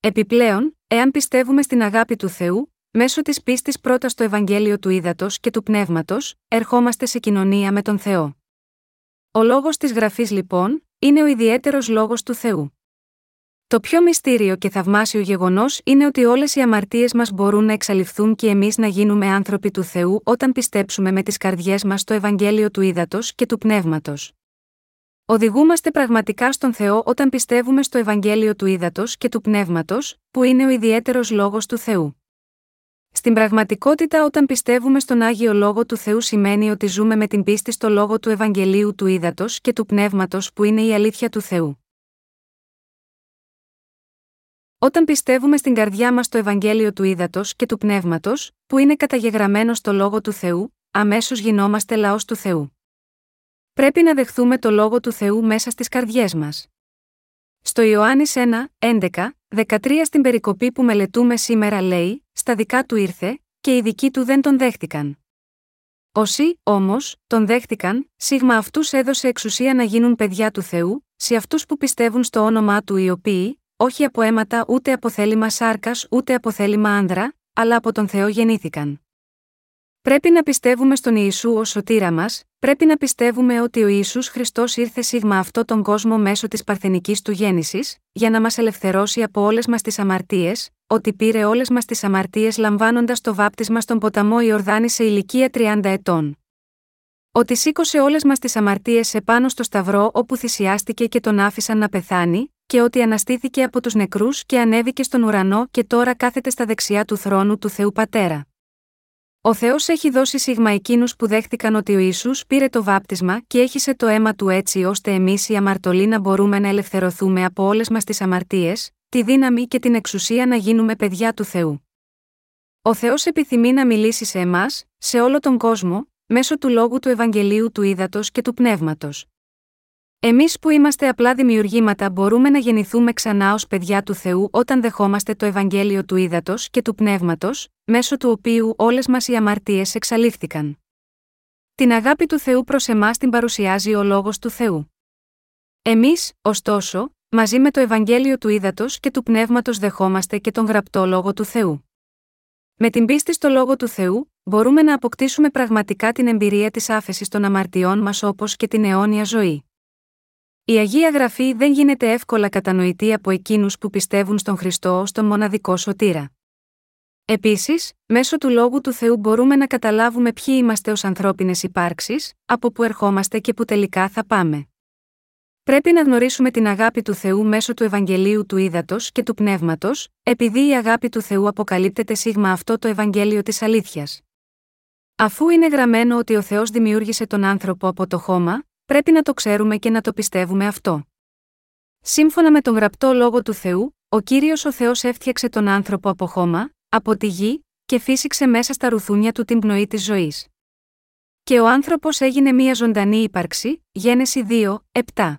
Επιπλέον, 0.00 0.78
εάν 0.86 1.10
πιστεύουμε 1.10 1.62
στην 1.62 1.82
αγάπη 1.82 2.16
του 2.16 2.28
Θεού, 2.28 2.74
μέσω 2.90 3.22
της 3.22 3.42
πίστης 3.42 3.80
πρώτα 3.80 4.08
στο 4.08 4.24
Ευαγγέλιο 4.24 4.78
του 4.78 4.88
Ήδατος 4.88 5.40
και 5.40 5.50
του 5.50 5.62
Πνεύματος, 5.62 6.34
ερχόμαστε 6.48 7.06
σε 7.06 7.18
κοινωνία 7.18 7.72
με 7.72 7.82
τον 7.82 7.98
Θεό. 7.98 8.36
Ο 9.30 9.42
λόγος 9.42 9.76
της 9.76 9.92
Γραφής 9.92 10.30
λοιπόν, 10.30 10.86
είναι 10.98 11.22
ο 11.22 11.26
ιδιαίτερος 11.26 11.88
λόγος 11.88 12.22
του 12.22 12.34
Θεού. 12.34 12.78
Το 13.66 13.80
πιο 13.80 14.02
μυστήριο 14.02 14.56
και 14.56 14.70
θαυμάσιο 14.70 15.20
γεγονός 15.20 15.80
είναι 15.84 16.06
ότι 16.06 16.24
όλες 16.24 16.54
οι 16.54 16.60
αμαρτίες 16.60 17.14
μας 17.14 17.30
μπορούν 17.30 17.64
να 17.64 17.72
εξαλειφθούν 17.72 18.34
και 18.34 18.48
εμείς 18.48 18.78
να 18.78 18.86
γίνουμε 18.86 19.26
άνθρωποι 19.26 19.70
του 19.70 19.82
Θεού 19.82 20.20
όταν 20.24 20.52
πιστέψουμε 20.52 21.12
με 21.12 21.22
τις 21.22 21.36
καρδιές 21.36 21.84
μας 21.84 22.00
στο 22.00 22.14
Ευαγγέλιο 22.14 22.70
του 22.70 22.80
Ήδατος 22.80 23.34
και 23.34 23.46
του 23.46 23.58
Πνεύματος. 23.58 24.32
Οδηγούμαστε 25.24 25.90
πραγματικά 25.90 26.52
στον 26.52 26.74
Θεό 26.74 27.02
όταν 27.06 27.28
πιστεύουμε 27.28 27.82
στο 27.82 27.98
Ευαγγέλιο 27.98 28.56
του 28.56 28.66
Ήδατος 28.66 29.16
και 29.16 29.28
του 29.28 29.40
Πνεύματος, 29.40 30.16
που 30.30 30.42
είναι 30.42 30.66
ο 30.66 30.68
ιδιαίτερος 30.68 31.30
λόγος 31.30 31.66
του 31.66 31.78
Θεού. 31.78 32.16
Στην 33.10 33.34
πραγματικότητα, 33.34 34.24
όταν 34.24 34.46
πιστεύουμε 34.46 35.00
στον 35.00 35.22
Άγιο 35.22 35.54
Λόγο 35.54 35.86
του 35.86 35.96
Θεού, 35.96 36.20
σημαίνει 36.20 36.70
ότι 36.70 36.86
ζούμε 36.86 37.16
με 37.16 37.26
την 37.26 37.42
πίστη 37.42 37.72
στο 37.72 37.88
λόγο 37.88 38.18
του 38.18 38.30
Ευαγγελίου 38.30 38.94
του 38.94 39.06
Ήδατος 39.06 39.60
και 39.60 39.72
του 39.72 39.86
Πνεύματος 39.86 40.52
που 40.52 40.64
είναι 40.64 40.82
η 40.82 40.94
αλήθεια 40.94 41.28
του 41.28 41.40
Θεού. 41.40 41.83
Όταν 44.84 45.04
πιστεύουμε 45.04 45.56
στην 45.56 45.74
καρδιά 45.74 46.12
μας 46.12 46.28
το 46.28 46.38
Ευαγγέλιο 46.38 46.92
του 46.92 47.02
Ήδατος 47.02 47.56
και 47.56 47.66
του 47.66 47.78
Πνεύματος, 47.78 48.50
που 48.66 48.78
είναι 48.78 48.96
καταγεγραμμένο 48.96 49.74
στο 49.74 49.92
λόγο 49.92 50.20
του 50.20 50.32
Θεού, 50.32 50.76
αμέσως 50.90 51.38
γινόμαστε 51.38 51.96
λαός 51.96 52.24
του 52.24 52.36
Θεού. 52.36 52.78
Πρέπει 53.72 54.02
να 54.02 54.14
δεχθούμε 54.14 54.58
το 54.58 54.70
λόγο 54.70 55.00
του 55.00 55.12
Θεού 55.12 55.44
μέσα 55.44 55.70
στις 55.70 55.88
καρδιές 55.88 56.34
μας. 56.34 56.66
Στο 57.60 57.82
Ιωάννης 57.82 58.34
1, 58.36 58.64
11, 58.78 59.30
13 59.48 60.04
στην 60.04 60.22
περικοπή 60.22 60.72
που 60.72 60.82
μελετούμε 60.82 61.36
σήμερα 61.36 61.80
λέει: 61.80 62.26
Στα 62.32 62.54
δικά 62.54 62.84
του 62.84 62.96
ήρθε, 62.96 63.38
και 63.60 63.76
οι 63.76 63.80
δικοί 63.80 64.10
του 64.10 64.24
δεν 64.24 64.40
τον 64.40 64.58
δέχτηκαν. 64.58 65.18
Όσοι, 66.12 66.60
όμως, 66.62 67.16
τον 67.26 67.46
δέχτηκαν, 67.46 68.10
σίγμα 68.16 68.56
αυτούς 68.56 68.92
έδωσε 68.92 69.28
εξουσία 69.28 69.74
να 69.74 69.82
γίνουν 69.82 70.14
παιδιά 70.14 70.50
του 70.50 70.62
Θεού, 70.62 71.06
σε 71.16 71.36
αυτούς 71.36 71.66
που 71.66 71.76
πιστεύουν 71.76 72.24
στο 72.24 72.40
όνομά 72.40 72.82
του 72.82 72.96
οι 72.96 73.10
οποίοι, 73.10 73.58
όχι 73.84 74.04
από 74.04 74.22
αίματα 74.22 74.64
ούτε 74.68 74.92
από 74.92 75.10
θέλημα 75.10 75.50
σάρκας 75.50 76.06
ούτε 76.10 76.34
από 76.34 76.50
θέλημα 76.50 76.90
άνδρα, 76.90 77.34
αλλά 77.52 77.76
από 77.76 77.92
τον 77.92 78.08
Θεό 78.08 78.28
γεννήθηκαν. 78.28 79.00
Πρέπει 80.02 80.30
να 80.30 80.42
πιστεύουμε 80.42 80.96
στον 80.96 81.16
Ιησού 81.16 81.52
ως 81.52 81.68
σωτήρα 81.68 82.12
μας, 82.12 82.44
πρέπει 82.58 82.86
να 82.86 82.96
πιστεύουμε 82.96 83.60
ότι 83.60 83.82
ο 83.82 83.86
Ισού 83.88 84.22
Χριστός 84.22 84.76
ήρθε 84.76 85.02
σίγμα 85.02 85.38
αυτό 85.38 85.64
τον 85.64 85.82
κόσμο 85.82 86.18
μέσω 86.18 86.48
της 86.48 86.64
παρθενικής 86.64 87.22
του 87.22 87.30
γέννησης, 87.30 87.96
για 88.12 88.30
να 88.30 88.40
μας 88.40 88.58
ελευθερώσει 88.58 89.22
από 89.22 89.40
όλες 89.40 89.66
μας 89.66 89.82
τις 89.82 89.98
αμαρτίες, 89.98 90.70
ότι 90.86 91.12
πήρε 91.12 91.44
όλες 91.44 91.70
μας 91.70 91.84
τις 91.84 92.04
αμαρτίες 92.04 92.56
λαμβάνοντας 92.56 93.20
το 93.20 93.34
βάπτισμα 93.34 93.80
στον 93.80 93.98
ποταμό 93.98 94.40
Ιορδάνη 94.40 94.90
σε 94.90 95.04
ηλικία 95.04 95.50
30 95.52 95.80
ετών. 95.82 96.38
Ότι 97.32 97.56
σήκωσε 97.56 98.00
όλες 98.00 98.24
μας 98.24 98.38
τις 98.38 98.56
αμαρτίες 98.56 99.14
επάνω 99.14 99.48
στο 99.48 99.62
Σταυρό 99.62 100.10
όπου 100.14 100.36
θυσιάστηκε 100.36 101.06
και 101.06 101.20
τον 101.20 101.38
άφησαν 101.38 101.78
να 101.78 101.88
πεθάνει, 101.88 102.53
και 102.74 102.80
ότι 102.80 103.02
αναστήθηκε 103.02 103.62
από 103.62 103.80
τους 103.80 103.94
νεκρούς 103.94 104.44
και 104.44 104.60
ανέβηκε 104.60 105.02
στον 105.02 105.22
ουρανό 105.22 105.66
και 105.70 105.84
τώρα 105.84 106.14
κάθεται 106.14 106.50
στα 106.50 106.64
δεξιά 106.64 107.04
του 107.04 107.16
θρόνου 107.16 107.58
του 107.58 107.68
Θεού 107.68 107.92
Πατέρα. 107.92 108.46
Ο 109.40 109.54
Θεός 109.54 109.88
έχει 109.88 110.10
δώσει 110.10 110.38
σίγμα 110.38 110.70
εκείνους 110.70 111.16
που 111.16 111.26
δέχτηκαν 111.26 111.74
ότι 111.74 111.94
ο 111.94 111.98
Ιησούς 111.98 112.46
πήρε 112.46 112.68
το 112.68 112.84
βάπτισμα 112.84 113.40
και 113.46 113.60
έχισε 113.60 113.94
το 113.94 114.06
αίμα 114.06 114.34
του 114.34 114.48
έτσι 114.48 114.84
ώστε 114.84 115.12
εμείς 115.12 115.48
οι 115.48 115.56
αμαρτωλοί 115.56 116.06
να 116.06 116.18
μπορούμε 116.18 116.58
να 116.58 116.68
ελευθερωθούμε 116.68 117.44
από 117.44 117.62
όλες 117.64 117.88
μας 117.88 118.04
τις 118.04 118.20
αμαρτίες, 118.20 118.90
τη 119.08 119.22
δύναμη 119.22 119.66
και 119.66 119.78
την 119.78 119.94
εξουσία 119.94 120.46
να 120.46 120.56
γίνουμε 120.56 120.96
παιδιά 120.96 121.34
του 121.34 121.44
Θεού. 121.44 121.88
Ο 122.82 122.94
Θεός 122.94 123.26
επιθυμεί 123.26 123.72
να 123.72 123.86
μιλήσει 123.86 124.24
σε 124.24 124.38
εμάς, 124.38 124.84
σε 124.98 125.20
όλο 125.20 125.40
τον 125.40 125.58
κόσμο, 125.58 126.08
μέσω 126.26 126.58
του 126.58 126.68
λόγου 126.68 126.98
του 126.98 127.08
Ευαγγελίου 127.08 127.72
του 127.72 127.82
Ήδατος 127.82 128.30
και 128.30 128.42
του 128.42 128.54
Πνεύματος. 128.54 129.26
Εμείς 130.26 130.58
που 130.58 130.70
είμαστε 130.70 131.08
απλά 131.08 131.34
δημιουργήματα 131.34 132.10
μπορούμε 132.10 132.50
να 132.50 132.58
γεννηθούμε 132.58 133.12
ξανά 133.12 133.54
ως 133.54 133.66
παιδιά 133.66 134.02
του 134.02 134.14
Θεού 134.14 134.48
όταν 134.52 134.80
δεχόμαστε 134.80 135.34
το 135.34 135.46
Ευαγγέλιο 135.46 136.04
του 136.04 136.16
Ήδατος 136.16 136.70
και 136.70 136.82
του 136.82 136.94
Πνεύματος, 136.94 137.68
μέσω 137.84 138.16
του 138.16 138.30
οποίου 138.30 138.74
όλες 138.76 139.06
μας 139.06 139.28
οι 139.28 139.36
αμαρτίες 139.36 139.94
εξαλείφθηκαν. 139.94 140.78
Την 141.74 141.92
αγάπη 141.92 142.26
του 142.26 142.38
Θεού 142.38 142.64
προς 142.64 142.88
εμάς 142.88 143.18
την 143.18 143.30
παρουσιάζει 143.30 143.94
ο 143.94 144.02
λόγος 144.02 144.38
του 144.38 144.50
Θεού. 144.50 144.92
Εμείς, 145.82 146.32
ωστόσο, 146.42 147.14
μαζί 147.28 147.58
με 147.58 147.70
το 147.70 147.80
Ευαγγέλιο 147.80 148.38
του 148.38 148.48
Ήδατος 148.48 149.00
και 149.00 149.10
του 149.10 149.22
Πνεύματος 149.22 149.78
δεχόμαστε 149.78 150.38
και 150.38 150.50
τον 150.50 150.66
γραπτό 150.66 151.06
λόγο 151.06 151.32
του 151.32 151.44
Θεού. 151.44 151.88
Με 152.74 152.90
την 152.90 153.04
πίστη 153.04 153.32
στο 153.32 153.48
λόγο 153.48 153.76
του 153.76 153.88
Θεού, 153.88 154.32
μπορούμε 154.42 154.82
να 154.82 154.94
αποκτήσουμε 154.94 155.50
πραγματικά 155.50 156.12
την 156.12 156.26
εμπειρία 156.26 156.70
της 156.70 156.90
άφεσης 156.90 157.28
των 157.28 157.44
αμαρτιών 157.44 157.98
μας 157.98 158.22
όπως 158.22 158.56
και 158.56 158.68
την 158.68 158.84
αιώνια 158.84 159.24
ζωή. 159.24 159.64
Η 160.66 160.76
Αγία 160.76 161.10
Γραφή 161.10 161.52
δεν 161.52 161.72
γίνεται 161.72 162.12
εύκολα 162.12 162.48
κατανοητή 162.48 163.12
από 163.12 163.30
εκείνους 163.30 163.78
που 163.78 163.90
πιστεύουν 163.90 164.38
στον 164.38 164.56
Χριστό 164.56 165.00
ω 165.00 165.04
τον 165.12 165.26
μοναδικό 165.26 165.76
σωτήρα. 165.76 166.32
Επίσης, 167.24 167.92
μέσω 168.06 168.38
του 168.38 168.50
λόγου 168.50 168.80
του 168.80 168.92
Θεού 168.92 169.16
μπορούμε 169.16 169.56
να 169.56 169.66
καταλάβουμε 169.66 170.32
ποιοι 170.32 170.54
είμαστε 170.58 170.90
ως 170.90 171.04
ανθρώπινες 171.04 171.62
υπάρξεις, 171.62 172.32
από 172.44 172.72
που 172.72 172.82
ερχόμαστε 172.82 173.38
και 173.38 173.54
που 173.54 173.64
τελικά 173.64 174.08
θα 174.08 174.26
πάμε. 174.26 174.68
Πρέπει 175.62 175.92
να 175.92 176.02
γνωρίσουμε 176.02 176.50
την 176.50 176.66
αγάπη 176.66 177.02
του 177.02 177.14
Θεού 177.14 177.44
μέσω 177.44 177.74
του 177.74 177.84
Ευαγγελίου 177.84 178.46
του 178.46 178.56
Ήδατος 178.56 179.12
και 179.12 179.22
του 179.22 179.34
Πνεύματος, 179.34 180.08
επειδή 180.22 180.68
η 180.68 180.76
αγάπη 180.76 181.08
του 181.08 181.20
Θεού 181.20 181.48
αποκαλύπτεται 181.48 182.14
σίγμα 182.14 182.50
αυτό 182.50 182.78
το 182.78 182.88
Ευαγγέλιο 182.88 183.42
της 183.42 183.62
αλήθειας. 183.62 184.20
Αφού 185.16 185.48
είναι 185.48 185.66
γραμμένο 185.66 186.18
ότι 186.18 186.36
ο 186.36 186.42
Θεός 186.42 186.70
δημιούργησε 186.70 187.26
τον 187.26 187.44
άνθρωπο 187.44 187.88
από 187.88 188.06
το 188.06 188.18
χώμα, 188.18 188.64
πρέπει 188.84 189.12
να 189.12 189.22
το 189.22 189.34
ξέρουμε 189.34 189.76
και 189.76 189.90
να 189.90 190.00
το 190.00 190.12
πιστεύουμε 190.12 190.66
αυτό. 190.66 191.04
Σύμφωνα 192.00 192.50
με 192.50 192.60
τον 192.60 192.74
γραπτό 192.74 193.12
λόγο 193.12 193.42
του 193.42 193.54
Θεού, 193.54 193.96
ο 194.08 194.20
κύριος 194.20 194.64
ο 194.64 194.72
Θεός 194.72 195.04
έφτιαξε 195.04 195.48
τον 195.48 195.68
άνθρωπο 195.68 196.08
από 196.08 196.26
χώμα, 196.26 196.70
από 196.88 197.16
τη 197.16 197.26
γη, 197.26 197.64
και 197.84 197.98
φύσηξε 197.98 198.46
μέσα 198.46 198.72
στα 198.72 198.88
ρουθούνια 198.88 199.32
του 199.32 199.44
την 199.44 199.58
πνοή 199.58 199.86
της 199.86 200.04
ζωής. 200.04 200.46
Και 201.42 201.60
ο 201.60 201.68
άνθρωπος 201.68 202.20
έγινε 202.20 202.52
μία 202.52 202.74
ζωντανή 202.74 203.16
ύπαρξη, 203.22 203.84
Γένεση 203.92 204.46
2, 204.48 204.78
7. 205.14 205.34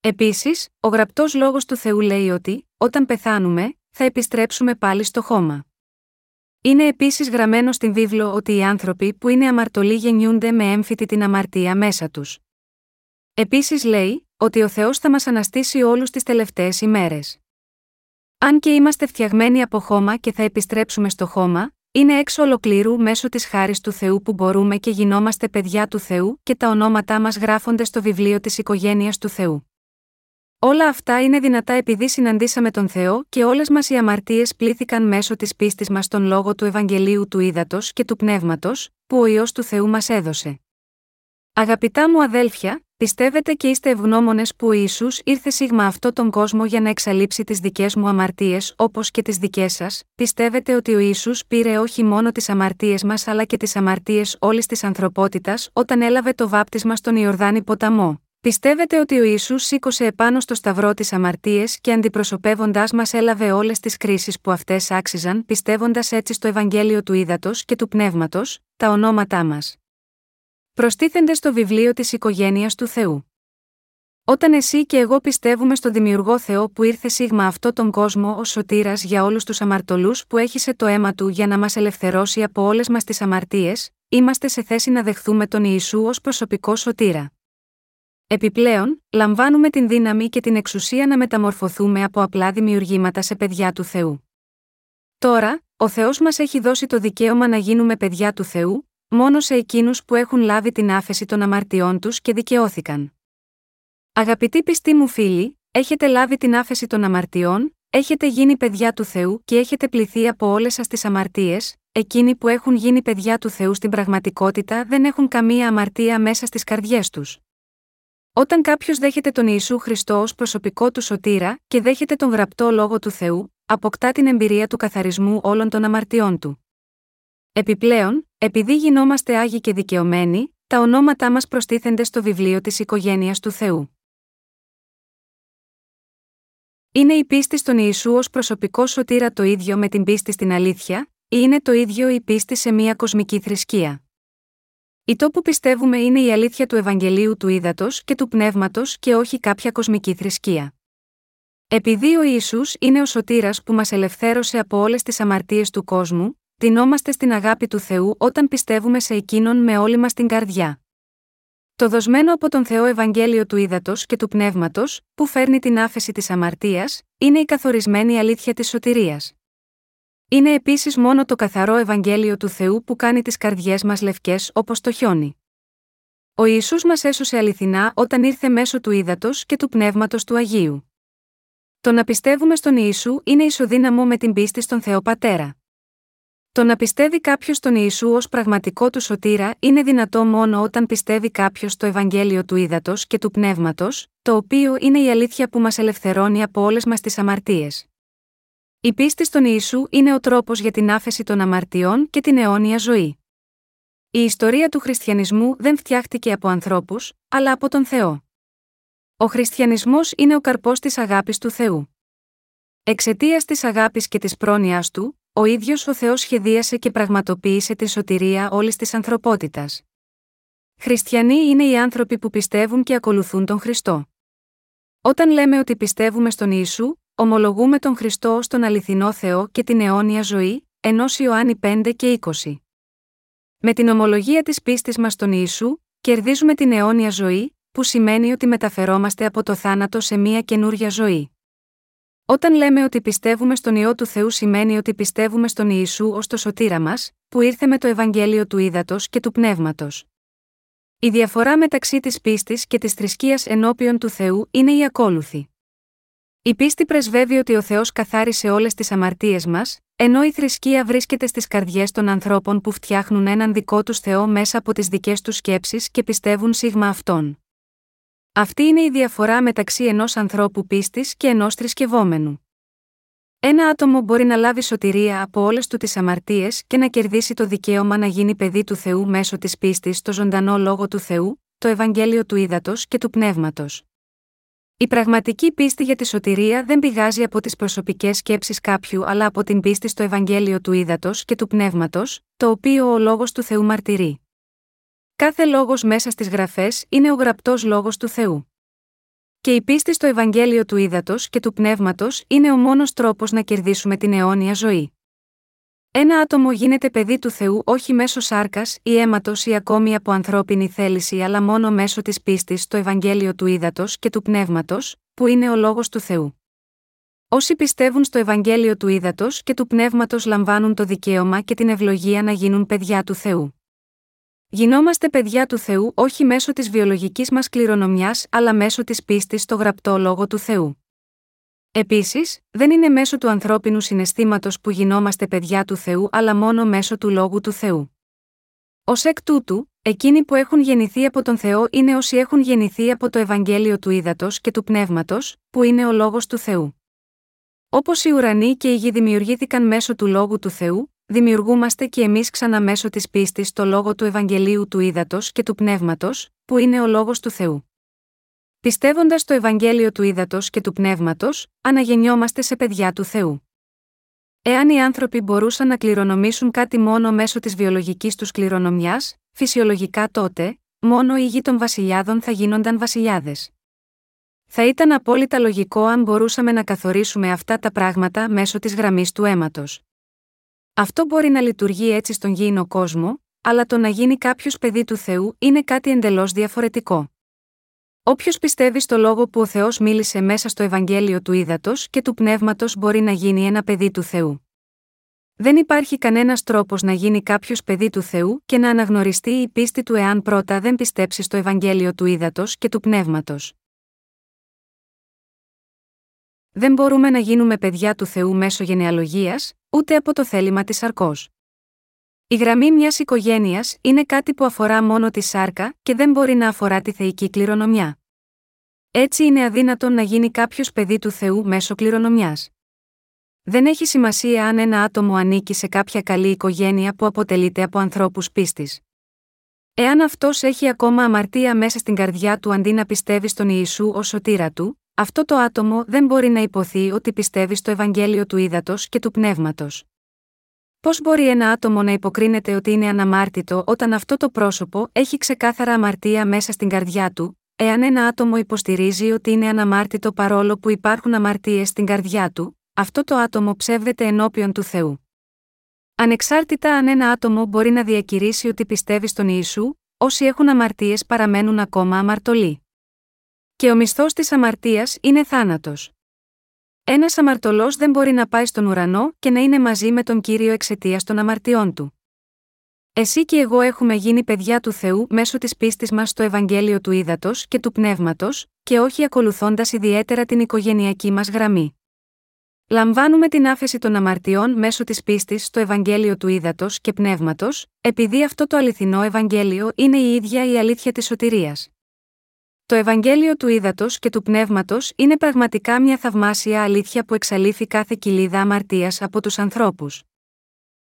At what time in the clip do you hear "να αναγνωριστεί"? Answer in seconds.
398.58-399.30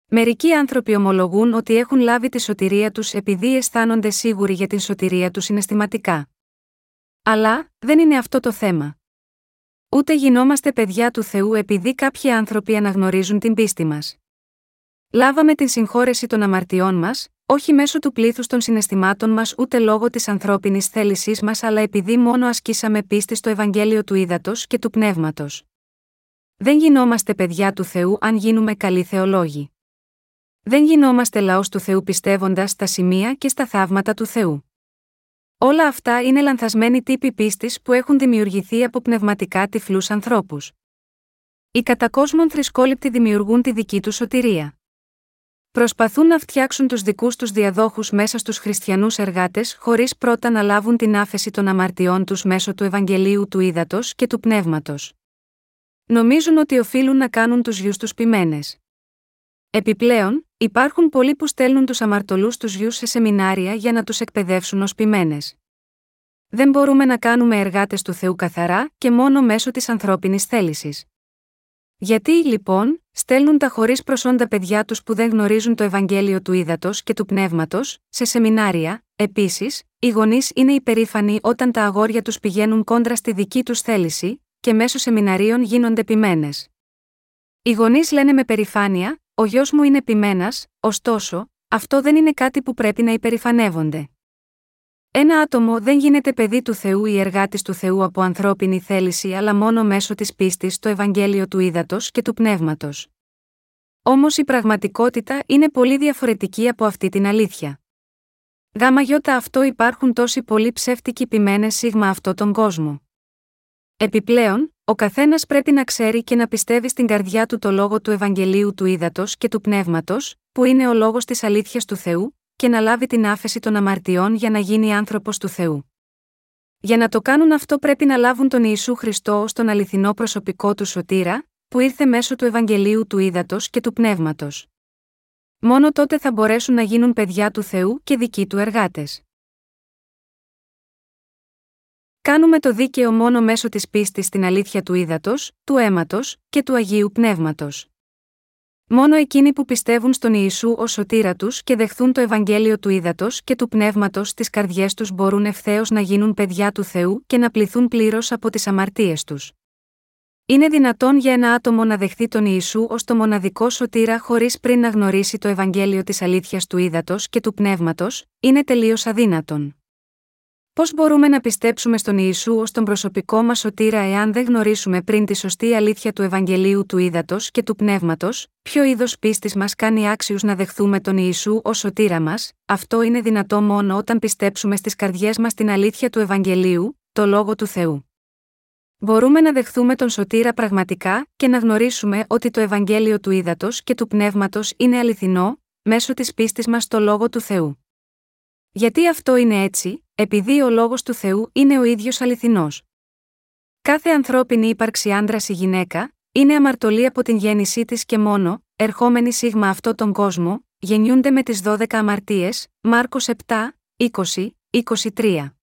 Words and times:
Μερικοί 0.06 0.52
άνθρωποι 0.52 0.94
ομολογούν 0.94 1.52
ότι 1.52 1.76
έχουν 1.76 2.00
λάβει 2.00 2.28
τη 2.28 2.40
σωτηρία 2.40 2.90
τους 2.90 3.14
επειδή 3.14 3.56
αισθάνονται 3.56 4.10
σίγουροι 4.10 4.52
για 4.52 4.66
την 4.66 4.80
σωτηρία 4.80 5.30
τους 5.30 5.44
συναισθηματικά. 5.44 6.28
Αλλά, 7.22 7.70
δεν 7.78 7.98
είναι 7.98 8.16
αυτό 8.16 8.40
το 8.40 8.52
θέμα. 8.52 8.96
Ούτε 9.88 10.14
γινόμαστε 10.14 10.72
παιδιά 10.72 11.10
του 11.10 11.22
Θεού 11.22 11.54
επειδή 11.54 11.94
κάποιοι 11.94 12.30
άνθρωποι 12.30 12.76
αναγνωρίζουν 12.76 13.38
την 13.38 13.54
πίστη 13.54 13.84
μας. 13.84 14.16
Λάβαμε 15.12 15.54
την 15.54 15.68
συγχώρεση 15.68 16.26
των 16.26 16.42
αμαρτιών 16.42 16.94
μας, 16.94 17.28
όχι 17.46 17.72
μέσω 17.72 17.98
του 17.98 18.12
πλήθους 18.12 18.46
των 18.46 18.60
συναισθημάτων 18.60 19.30
μας 19.30 19.54
ούτε 19.58 19.78
λόγω 19.78 20.10
της 20.10 20.28
ανθρώπινης 20.28 20.86
θέλησής 20.86 21.42
μας 21.42 21.62
αλλά 21.62 21.80
επειδή 21.80 22.16
μόνο 22.16 22.46
ασκήσαμε 22.46 23.02
πίστη 23.02 23.34
στο 23.34 23.50
Ευαγγέλιο 23.50 24.04
του 24.04 24.14
Ήδατος 24.14 24.66
και 24.66 24.78
του 24.78 24.90
Πνεύματος. 24.90 25.62
Δεν 26.56 26.78
γινόμαστε 26.78 27.34
παιδιά 27.34 27.72
του 27.72 27.84
Θεού 27.84 28.16
αν 28.20 28.36
γίνουμε 28.36 28.74
καλοί 28.74 29.02
θεολόγοι. 29.04 29.70
Δεν 30.62 30.84
γινόμαστε 30.84 31.40
λαός 31.40 31.68
του 31.68 31.80
Θεού 31.80 32.02
πιστεύοντας 32.02 32.70
στα 32.70 32.86
σημεία 32.86 33.34
και 33.34 33.48
στα 33.48 33.66
θαύματα 33.66 34.14
του 34.14 34.26
Θεού. 34.26 34.70
Όλα 35.58 35.86
αυτά 35.86 36.22
είναι 36.22 36.40
λανθασμένοι 36.40 37.02
τύποι 37.02 37.32
πίστης 37.32 37.82
που 37.82 37.92
έχουν 37.92 38.18
δημιουργηθεί 38.18 38.84
από 38.84 39.00
πνευματικά 39.00 39.68
τυφλούς 39.68 40.10
ανθρώπους. 40.10 40.72
Οι 41.70 41.82
κατακόσμων 41.82 42.50
θρησκόληπτοι 42.50 43.08
δημιουργούν 43.08 43.62
τη 43.62 43.72
δική 43.72 44.00
τους 44.02 44.14
σωτηρία. 44.14 44.78
Προσπαθούν 45.76 46.26
να 46.26 46.38
φτιάξουν 46.38 46.88
τους 46.88 47.02
δικούς 47.02 47.36
τους 47.36 47.50
διαδόχους 47.50 48.10
μέσα 48.10 48.38
στους 48.38 48.58
χριστιανούς 48.58 49.18
εργάτες 49.18 49.76
χωρίς 49.80 50.16
πρώτα 50.16 50.50
να 50.50 50.62
λάβουν 50.62 50.96
την 50.96 51.16
άφεση 51.16 51.50
των 51.50 51.68
αμαρτιών 51.68 52.24
τους 52.24 52.42
μέσω 52.42 52.74
του 52.74 52.84
Ευαγγελίου 52.84 53.48
του 53.48 53.60
Ήδατος 53.60 54.14
και 54.14 54.26
του 54.26 54.40
Πνεύματος. 54.40 55.12
Νομίζουν 56.04 56.56
ότι 56.56 56.78
οφείλουν 56.78 57.16
να 57.16 57.28
κάνουν 57.28 57.62
τους 57.62 57.78
γιους 57.78 57.96
τους 57.96 58.14
ποιμένες. 58.14 58.78
Επιπλέον, 59.70 60.46
υπάρχουν 60.56 61.08
πολλοί 61.08 61.34
που 61.34 61.46
στέλνουν 61.46 61.86
τους 61.86 62.00
αμαρτωλούς 62.00 62.56
τους 62.56 62.74
γιους 62.74 62.96
σε 62.96 63.06
σεμινάρια 63.06 63.74
για 63.74 63.92
να 63.92 64.04
τους 64.04 64.20
εκπαιδεύσουν 64.20 64.82
ως 64.82 64.94
ποιμένες. 64.94 65.54
Δεν 66.48 66.70
μπορούμε 66.70 67.04
να 67.04 67.18
κάνουμε 67.18 67.60
εργάτες 67.60 68.02
του 68.02 68.12
Θεού 68.12 68.34
καθαρά 68.34 68.90
και 68.98 69.10
μόνο 69.10 69.42
μέσω 69.42 69.70
της 69.70 69.88
ανθρώπινης 69.88 70.44
θέλησης. 70.44 71.04
Γιατί, 71.98 72.30
λοιπόν, 72.30 73.02
στέλνουν 73.10 73.58
τα 73.58 73.68
χωρίς 73.68 74.02
προσόντα 74.02 74.48
παιδιά 74.48 74.84
τους 74.84 75.02
που 75.02 75.14
δεν 75.14 75.30
γνωρίζουν 75.30 75.74
το 75.74 75.84
Ευαγγέλιο 75.84 76.42
του 76.42 76.52
Ήδατος 76.52 77.02
και 77.02 77.14
του 77.14 77.24
Πνεύματος, 77.26 77.98
σε 78.08 78.24
σεμινάρια, 78.24 79.04
επίσης, 79.16 79.82
οι 79.98 80.08
γονείς 80.08 80.50
είναι 80.54 80.72
υπερήφανοι 80.72 81.38
όταν 81.42 81.72
τα 81.72 81.84
αγόρια 81.84 82.22
τους 82.22 82.40
πηγαίνουν 82.40 82.84
κόντρα 82.84 83.16
στη 83.16 83.32
δική 83.32 83.62
τους 83.62 83.80
θέληση, 83.80 84.44
και 84.60 84.72
μέσω 84.72 84.98
σεμιναρίων 84.98 85.62
γίνονται 85.62 86.04
ποιμένες. 86.04 86.68
Οι 87.62 87.72
γονείς 87.72 88.12
λένε 88.12 88.32
με 88.32 88.44
περηφάνεια: 88.44 89.20
Ο 89.34 89.44
γιος 89.44 89.72
μου 89.72 89.82
είναι 89.82 90.02
ποιμένας, 90.02 90.66
ωστόσο, 90.80 91.50
αυτό 91.68 92.02
δεν 92.02 92.16
είναι 92.16 92.32
κάτι 92.32 92.62
που 92.62 92.74
πρέπει 92.74 93.02
να 93.02 93.12
υπερηφανεύονται. 93.12 94.08
Ένα 95.18 95.40
άτομο 95.40 95.80
δεν 95.80 95.98
γίνεται 95.98 96.32
παιδί 96.32 96.62
του 96.62 96.74
Θεού 96.74 97.04
ή 97.04 97.18
εργάτης 97.18 97.62
του 97.62 97.74
Θεού 97.74 98.02
από 98.04 98.20
ανθρώπινη 98.20 98.80
θέληση 98.80 99.32
αλλά 99.32 99.54
μόνο 99.54 99.84
μέσω 99.84 100.14
της 100.14 100.34
πίστης 100.34 100.74
στο 100.74 100.88
Ευαγγέλιο 100.88 101.48
του 101.48 101.58
Ήδατος 101.58 102.10
και 102.10 102.22
του 102.22 102.34
Πνεύματος. 102.34 103.08
Όμως 104.02 104.36
η 104.36 104.44
πραγματικότητα 104.44 105.42
είναι 105.46 105.70
πολύ 105.70 105.96
διαφορετική 105.98 106.68
από 106.68 106.84
αυτή 106.84 107.08
την 107.08 107.26
αλήθεια. 107.26 107.80
Γάμα 108.80 109.00
γιώτα 109.00 109.36
αυτό 109.36 109.62
υπάρχουν 109.62 110.12
τόσοι 110.12 110.42
πολλοί 110.42 110.72
ψεύτικοι 110.72 111.26
ποιμένες 111.26 111.74
σίγμα 111.74 112.08
αυτό 112.08 112.34
τον 112.34 112.52
κόσμο. 112.52 113.00
Επιπλέον, 113.96 114.74
ο 114.84 114.94
καθένας 114.94 115.46
πρέπει 115.46 115.72
να 115.72 115.84
ξέρει 115.84 116.24
και 116.24 116.34
να 116.34 116.48
πιστεύει 116.48 116.88
στην 116.88 117.06
καρδιά 117.06 117.46
του 117.46 117.58
το 117.58 117.70
λόγο 117.70 118.00
του 118.00 118.10
Ευαγγελίου 118.10 118.74
του 118.74 118.84
Ήδατος 118.84 119.36
και 119.36 119.48
του 119.48 119.60
Πνεύματος, 119.60 120.34
που 120.52 120.64
είναι 120.64 120.88
ο 120.88 120.94
λόγος 120.94 121.24
της 121.24 121.42
αλήθειας 121.42 121.84
του 121.84 121.96
Θεού, 121.96 122.36
και 122.56 122.68
να 122.68 122.80
λάβει 122.80 123.06
την 123.06 123.26
άφεση 123.26 123.60
των 123.60 123.76
αμαρτιών 123.76 124.34
για 124.34 124.50
να 124.50 124.58
γίνει 124.58 124.94
άνθρωπος 124.94 125.38
του 125.38 125.48
Θεού. 125.48 125.90
Για 126.78 126.96
να 126.96 127.08
το 127.08 127.20
κάνουν 127.20 127.52
αυτό 127.52 127.78
πρέπει 127.78 128.04
να 128.04 128.16
λάβουν 128.16 128.48
τον 128.48 128.64
Ιησού 128.64 128.94
Χριστό 128.94 129.40
ω 129.40 129.44
τον 129.52 129.68
αληθινό 129.68 130.14
προσωπικό 130.14 130.74
του 130.74 130.84
σωτήρα, 130.84 131.46
που 131.68 131.80
ήρθε 131.80 132.06
μέσω 132.06 132.36
του 132.36 132.44
Ευαγγελίου 132.44 133.06
του 133.06 133.18
Ήδατος 133.18 133.70
και 133.70 133.80
του 133.80 133.92
Πνεύματος. 133.92 134.66
Μόνο 135.58 135.92
τότε 135.92 136.18
θα 136.18 136.32
μπορέσουν 136.32 136.74
να 136.74 136.82
γίνουν 136.82 137.12
παιδιά 137.12 137.50
του 137.50 137.62
Θεού 137.62 138.00
και 138.04 138.16
δικοί 138.16 138.46
του 138.46 138.58
εργάτες. 138.58 139.22
Κάνουμε 142.20 142.58
το 142.58 142.72
δίκαιο 142.72 143.12
μόνο 143.12 143.40
μέσω 143.40 143.68
της 143.68 143.88
πίστης 143.88 144.26
στην 144.26 144.44
αλήθεια 144.44 144.82
του 144.82 144.94
ύδατο, 144.94 145.34
του 145.64 145.76
αίματος 145.76 146.36
και 146.48 146.62
του 146.62 146.74
Αγίου 146.74 147.10
Πνεύματος. 147.12 147.88
Μόνο 148.88 149.16
εκείνοι 149.16 149.52
που 149.52 149.64
πιστεύουν 149.64 150.12
στον 150.12 150.34
Ιησού 150.34 150.74
ως 150.78 150.92
σωτήρα 150.92 151.34
τους 151.34 151.62
και 151.62 151.76
δεχθούν 151.76 152.12
το 152.12 152.20
Ευαγγέλιο 152.20 152.78
του 152.78 152.88
ύδατο 152.88 153.26
και 153.44 153.56
του 153.56 153.68
πνεύματος 153.68 154.28
στι 154.28 154.50
καρδιές 154.50 154.94
τους 154.94 155.12
μπορούν 155.12 155.44
ευθέως 155.44 155.90
να 155.90 156.00
γίνουν 156.00 156.34
παιδιά 156.34 156.72
του 156.72 156.84
Θεού 156.84 157.22
και 157.26 157.38
να 157.38 157.50
πληθούν 157.50 157.88
πλήρως 157.88 158.32
από 158.32 158.50
τις 158.50 158.66
αμαρτίες 158.66 159.24
τους. 159.24 159.52
Είναι 160.46 160.68
δυνατόν 160.68 161.18
για 161.18 161.32
ένα 161.32 161.52
άτομο 161.52 161.84
να 161.84 161.96
δεχθεί 161.96 162.28
τον 162.28 162.46
Ιησού 162.46 162.86
ως 162.90 163.04
το 163.04 163.14
μοναδικό 163.14 163.70
σωτήρα 163.70 164.18
χωρίς 164.18 164.60
πριν 164.60 164.80
να 164.80 164.88
γνωρίσει 164.88 165.38
το 165.38 165.48
Ευαγγέλιο 165.48 166.02
της 166.02 166.22
αλήθειας 166.22 166.66
του 166.66 166.78
ύδατο 166.78 167.16
και 167.30 167.40
του 167.40 167.54
πνεύματος, 167.54 168.24
είναι 168.40 168.64
τελείως 168.64 169.06
αδύνατον. 169.06 169.76
Πώς 170.76 170.94
μπορούμε 170.94 171.28
να 171.28 171.40
πιστέψουμε 171.40 171.98
στον 171.98 172.18
Ιησού 172.18 172.56
ως 172.56 172.70
τον 172.70 172.84
προσωπικό 172.84 173.42
μας 173.42 173.58
σωτήρα 173.58 173.98
εάν 173.98 174.32
δεν 174.32 174.44
γνωρίσουμε 174.44 175.02
πριν 175.02 175.24
τη 175.24 175.36
σωστή 175.36 175.74
αλήθεια 175.74 176.12
του 176.12 176.22
Ευαγγελίου 176.22 176.86
του 176.86 176.98
Ήδατος 176.98 177.50
και 177.50 177.62
του 177.62 177.76
Πνεύματος, 177.76 178.46
ποιο 178.62 178.84
είδος 178.84 179.18
πίστης 179.18 179.54
μας 179.54 179.74
κάνει 179.74 180.10
άξιους 180.10 180.42
να 180.42 180.54
δεχθούμε 180.54 181.00
τον 181.00 181.16
Ιησού 181.16 181.60
ως 181.64 181.78
σωτήρα 181.78 182.20
μας, 182.20 182.52
αυτό 182.66 183.02
είναι 183.02 183.20
δυνατό 183.20 183.60
μόνο 183.62 183.96
όταν 183.96 184.18
πιστέψουμε 184.18 184.76
στις 184.76 184.94
καρδιές 184.94 185.38
μας 185.38 185.54
την 185.54 185.70
αλήθεια 185.70 186.10
του 186.10 186.18
Ευαγγελίου, 186.18 187.00
το 187.12 187.26
λόγο 187.26 187.54
του 187.54 187.66
Θεού. 187.66 188.10
Μπορούμε 188.98 189.40
να 189.40 189.52
δεχθούμε 189.52 189.94
τον 189.94 190.08
σωτήρα 190.08 190.52
πραγματικά 190.52 191.26
και 191.36 191.48
να 191.48 191.58
γνωρίσουμε 191.58 192.24
ότι 192.26 192.50
το 192.50 192.60
Ευαγγέλιο 192.60 193.20
του 193.20 193.30
Ήδατος 193.30 193.82
και 193.82 193.94
του 193.94 194.06
Πνεύματος 194.06 194.72
είναι 194.76 194.98
αληθινό, 194.98 195.60
μέσω 195.82 196.14
της 196.14 196.34
πίστης 196.34 196.66
μας 196.66 196.84
στο 196.84 197.00
λόγο 197.00 197.28
του 197.28 197.40
Θεού. 197.40 197.85
Γιατί 198.76 199.08
αυτό 199.08 199.36
είναι 199.36 199.62
έτσι, 199.62 200.04
επειδή 200.14 200.62
ο 200.62 200.70
λόγος 200.70 201.02
του 201.02 201.14
Θεού 201.14 201.50
είναι 201.52 201.78
ο 201.78 201.84
ίδιος 201.84 202.20
αληθινός. 202.20 202.82
Κάθε 203.82 204.10
ανθρώπινη 204.10 204.68
ύπαρξη 204.68 205.12
άντρας 205.12 205.48
ή 205.48 205.52
γυναίκα, 205.52 206.14
είναι 206.32 206.54
αμαρτωλή 206.54 207.06
από 207.06 207.22
την 207.22 207.36
γέννησή 207.36 207.84
της 207.84 208.04
και 208.04 208.18
μόνο, 208.18 208.64
ερχόμενη 208.76 209.32
σίγμα 209.32 209.68
αυτό 209.68 209.94
τον 209.94 210.12
κόσμο, 210.12 210.64
γεννιούνται 210.78 211.30
με 211.30 211.42
τις 211.42 211.62
12 211.64 211.84
αμαρτίες, 211.90 212.66
Μάρκος 212.80 213.28
7, 213.46 213.54
20, 213.96 214.48
23. 215.14 215.54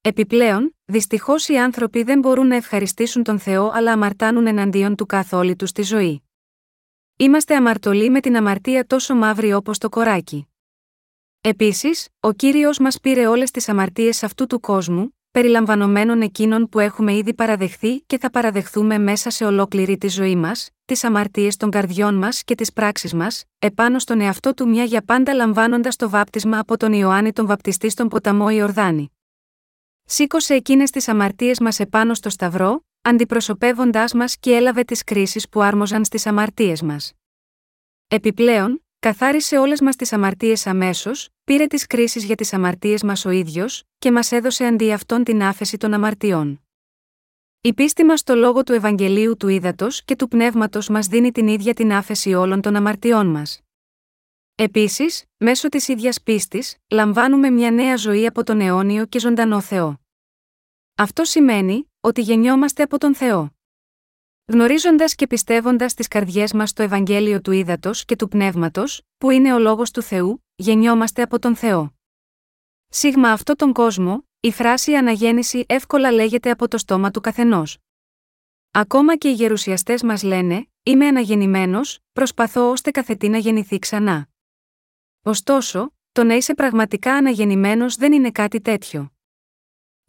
Επιπλέον, 0.00 0.76
δυστυχώς 0.84 1.48
οι 1.48 1.58
άνθρωποι 1.58 2.02
δεν 2.02 2.18
μπορούν 2.18 2.46
να 2.46 2.56
ευχαριστήσουν 2.56 3.22
τον 3.22 3.38
Θεό 3.38 3.70
αλλά 3.74 3.92
αμαρτάνουν 3.92 4.46
εναντίον 4.46 4.94
του 4.94 5.06
καθόλου 5.06 5.56
τους 5.56 5.68
στη 5.68 5.82
ζωή. 5.82 6.22
Είμαστε 7.16 7.56
αμαρτωλοί 7.56 8.10
με 8.10 8.20
την 8.20 8.36
αμαρτία 8.36 8.86
τόσο 8.86 9.14
μαύρη 9.14 9.52
όπως 9.52 9.78
το 9.78 9.88
κοράκι. 9.88 10.48
Επίσης, 11.40 12.08
ο 12.20 12.32
κύριος 12.32 12.78
μας 12.78 13.00
πήρε 13.00 13.26
όλες 13.26 13.50
τις 13.50 13.68
αμαρτίες 13.68 14.22
αυτού 14.22 14.46
του 14.46 14.60
κόσμου, 14.60 15.16
περιλαμβανομένων 15.30 16.22
εκείνων 16.22 16.68
που 16.68 16.78
έχουμε 16.78 17.14
ήδη 17.16 17.34
παραδεχθεί 17.34 18.00
και 18.00 18.18
θα 18.18 18.30
παραδεχθούμε 18.30 18.98
μέσα 18.98 19.30
σε 19.30 19.44
ολόκληρη 19.44 19.98
τη 19.98 20.08
ζωή 20.08 20.36
μας, 20.36 20.70
τις 20.84 21.04
αμαρτίες 21.04 21.56
των 21.56 21.70
καρδιών 21.70 22.14
μας 22.14 22.44
και 22.44 22.54
τις 22.54 22.72
πράξεις 22.72 23.14
μας, 23.14 23.44
επάνω 23.58 23.98
στον 23.98 24.20
εαυτό 24.20 24.54
του 24.54 24.68
μια 24.68 24.84
για 24.84 25.02
πάντα 25.02 25.34
λαμβάνοντας 25.34 25.96
το 25.96 26.08
βάπτισμα 26.08 26.58
από 26.58 26.76
τον 26.76 26.92
Ιωάννη 26.92 27.32
τον 27.32 27.46
Βαπτιστή 27.46 27.90
στον 27.90 28.08
ποταμό 28.08 28.50
Ιορδάνη. 28.50 29.12
Σήκωσε 30.04 30.54
εκείνες 30.54 30.90
τις 30.90 31.08
αμαρτίες 31.08 31.60
μας 31.60 31.80
επάνω 31.80 32.14
στο 32.14 32.30
Σταυρό, 32.30 32.84
αντιπροσωπεύοντάς 33.02 34.12
μας 34.12 34.36
και 34.38 34.54
έλαβε 34.54 34.84
τις 34.84 35.04
κρίσεις 35.04 35.48
που 35.48 35.62
άρμοζαν 35.62 36.04
στις 36.04 36.26
αμαρτίες 36.26 36.82
μας. 36.82 37.12
Επιπλέον, 38.08 38.82
Καθάρισε 39.08 39.58
όλες 39.58 39.80
μας 39.80 39.96
τις 39.96 40.12
αμαρτίες 40.12 40.66
αμέσως, 40.66 41.28
πήρε 41.44 41.66
τις 41.66 41.86
κρίσεις 41.86 42.24
για 42.24 42.34
τις 42.34 42.52
αμαρτίες 42.52 43.02
μας 43.02 43.24
ο 43.24 43.30
ίδιος, 43.30 43.84
και 43.98 44.12
μας 44.12 44.32
έδωσε 44.32 44.64
αντί 44.64 44.92
αυτών 44.92 45.24
την 45.24 45.42
άφεση 45.42 45.76
των 45.76 45.94
αμαρτιών. 45.94 46.62
Η 47.60 47.74
πίστη 47.74 48.04
μας 48.04 48.20
στο 48.20 48.34
λόγο 48.34 48.62
του 48.62 48.72
Ευαγγελίου 48.72 49.36
του 49.36 49.48
Ήδατος 49.48 50.04
και 50.04 50.16
του 50.16 50.28
Πνεύματος 50.28 50.88
μας 50.88 51.06
δίνει 51.06 51.32
την 51.32 51.48
ίδια 51.48 51.74
την 51.74 51.92
άφεση 51.92 52.34
όλων 52.34 52.60
των 52.60 52.76
αμαρτιών 52.76 53.26
μας. 53.26 53.60
Επίσης, 54.54 55.24
μέσω 55.36 55.68
της 55.68 55.88
ίδιας 55.88 56.22
πίστης, 56.22 56.76
λαμβάνουμε 56.88 57.50
μια 57.50 57.70
νέα 57.70 57.96
ζωή 57.96 58.26
από 58.26 58.44
τον 58.44 58.60
αιώνιο 58.60 59.06
και 59.06 59.18
ζωντανό 59.18 59.60
Θεό. 59.60 60.00
Αυτό 60.94 61.24
σημαίνει 61.24 61.90
ότι 62.00 62.20
γεννιόμαστε 62.20 62.82
από 62.82 62.98
τον 62.98 63.14
Θεό. 63.14 63.57
Γνωρίζοντας 64.52 65.14
και 65.14 65.26
πιστεύοντας 65.26 65.94
τις 65.94 66.08
καρδιές 66.08 66.52
μας 66.52 66.72
το 66.72 66.82
Ευαγγέλιο 66.82 67.40
του 67.40 67.52
Ήδατος 67.52 68.04
και 68.04 68.16
του 68.16 68.28
Πνεύματος, 68.28 69.02
που 69.18 69.30
είναι 69.30 69.54
ο 69.54 69.58
λόγος 69.58 69.90
του 69.90 70.02
Θεού, 70.02 70.44
γεννιόμαστε 70.54 71.22
από 71.22 71.38
τον 71.38 71.56
Θεό. 71.56 71.94
Σίγμα 72.88 73.32
αυτό 73.32 73.54
τον 73.54 73.72
κόσμο, 73.72 74.28
η 74.40 74.52
φράση 74.52 74.94
αναγέννηση 74.94 75.64
εύκολα 75.68 76.12
λέγεται 76.12 76.50
από 76.50 76.68
το 76.68 76.78
στόμα 76.78 77.10
του 77.10 77.20
καθενός. 77.20 77.78
Ακόμα 78.70 79.16
και 79.16 79.28
οι 79.28 79.32
γερουσιαστές 79.32 80.02
μας 80.02 80.22
λένε: 80.22 80.68
Είμαι 80.82 81.06
αναγεννημένος, 81.06 81.98
προσπαθώ 82.12 82.70
ώστε 82.70 82.90
καθετή 82.90 83.28
να 83.28 83.38
γεννηθεί 83.38 83.78
ξανά. 83.78 84.28
Ωστόσο, 85.22 85.94
το 86.12 86.24
να 86.24 86.34
είσαι 86.34 86.54
πραγματικά 86.54 87.14
αναγεννημένος 87.14 87.96
δεν 87.96 88.12
είναι 88.12 88.30
κάτι 88.30 88.60
τέτοιο. 88.60 89.17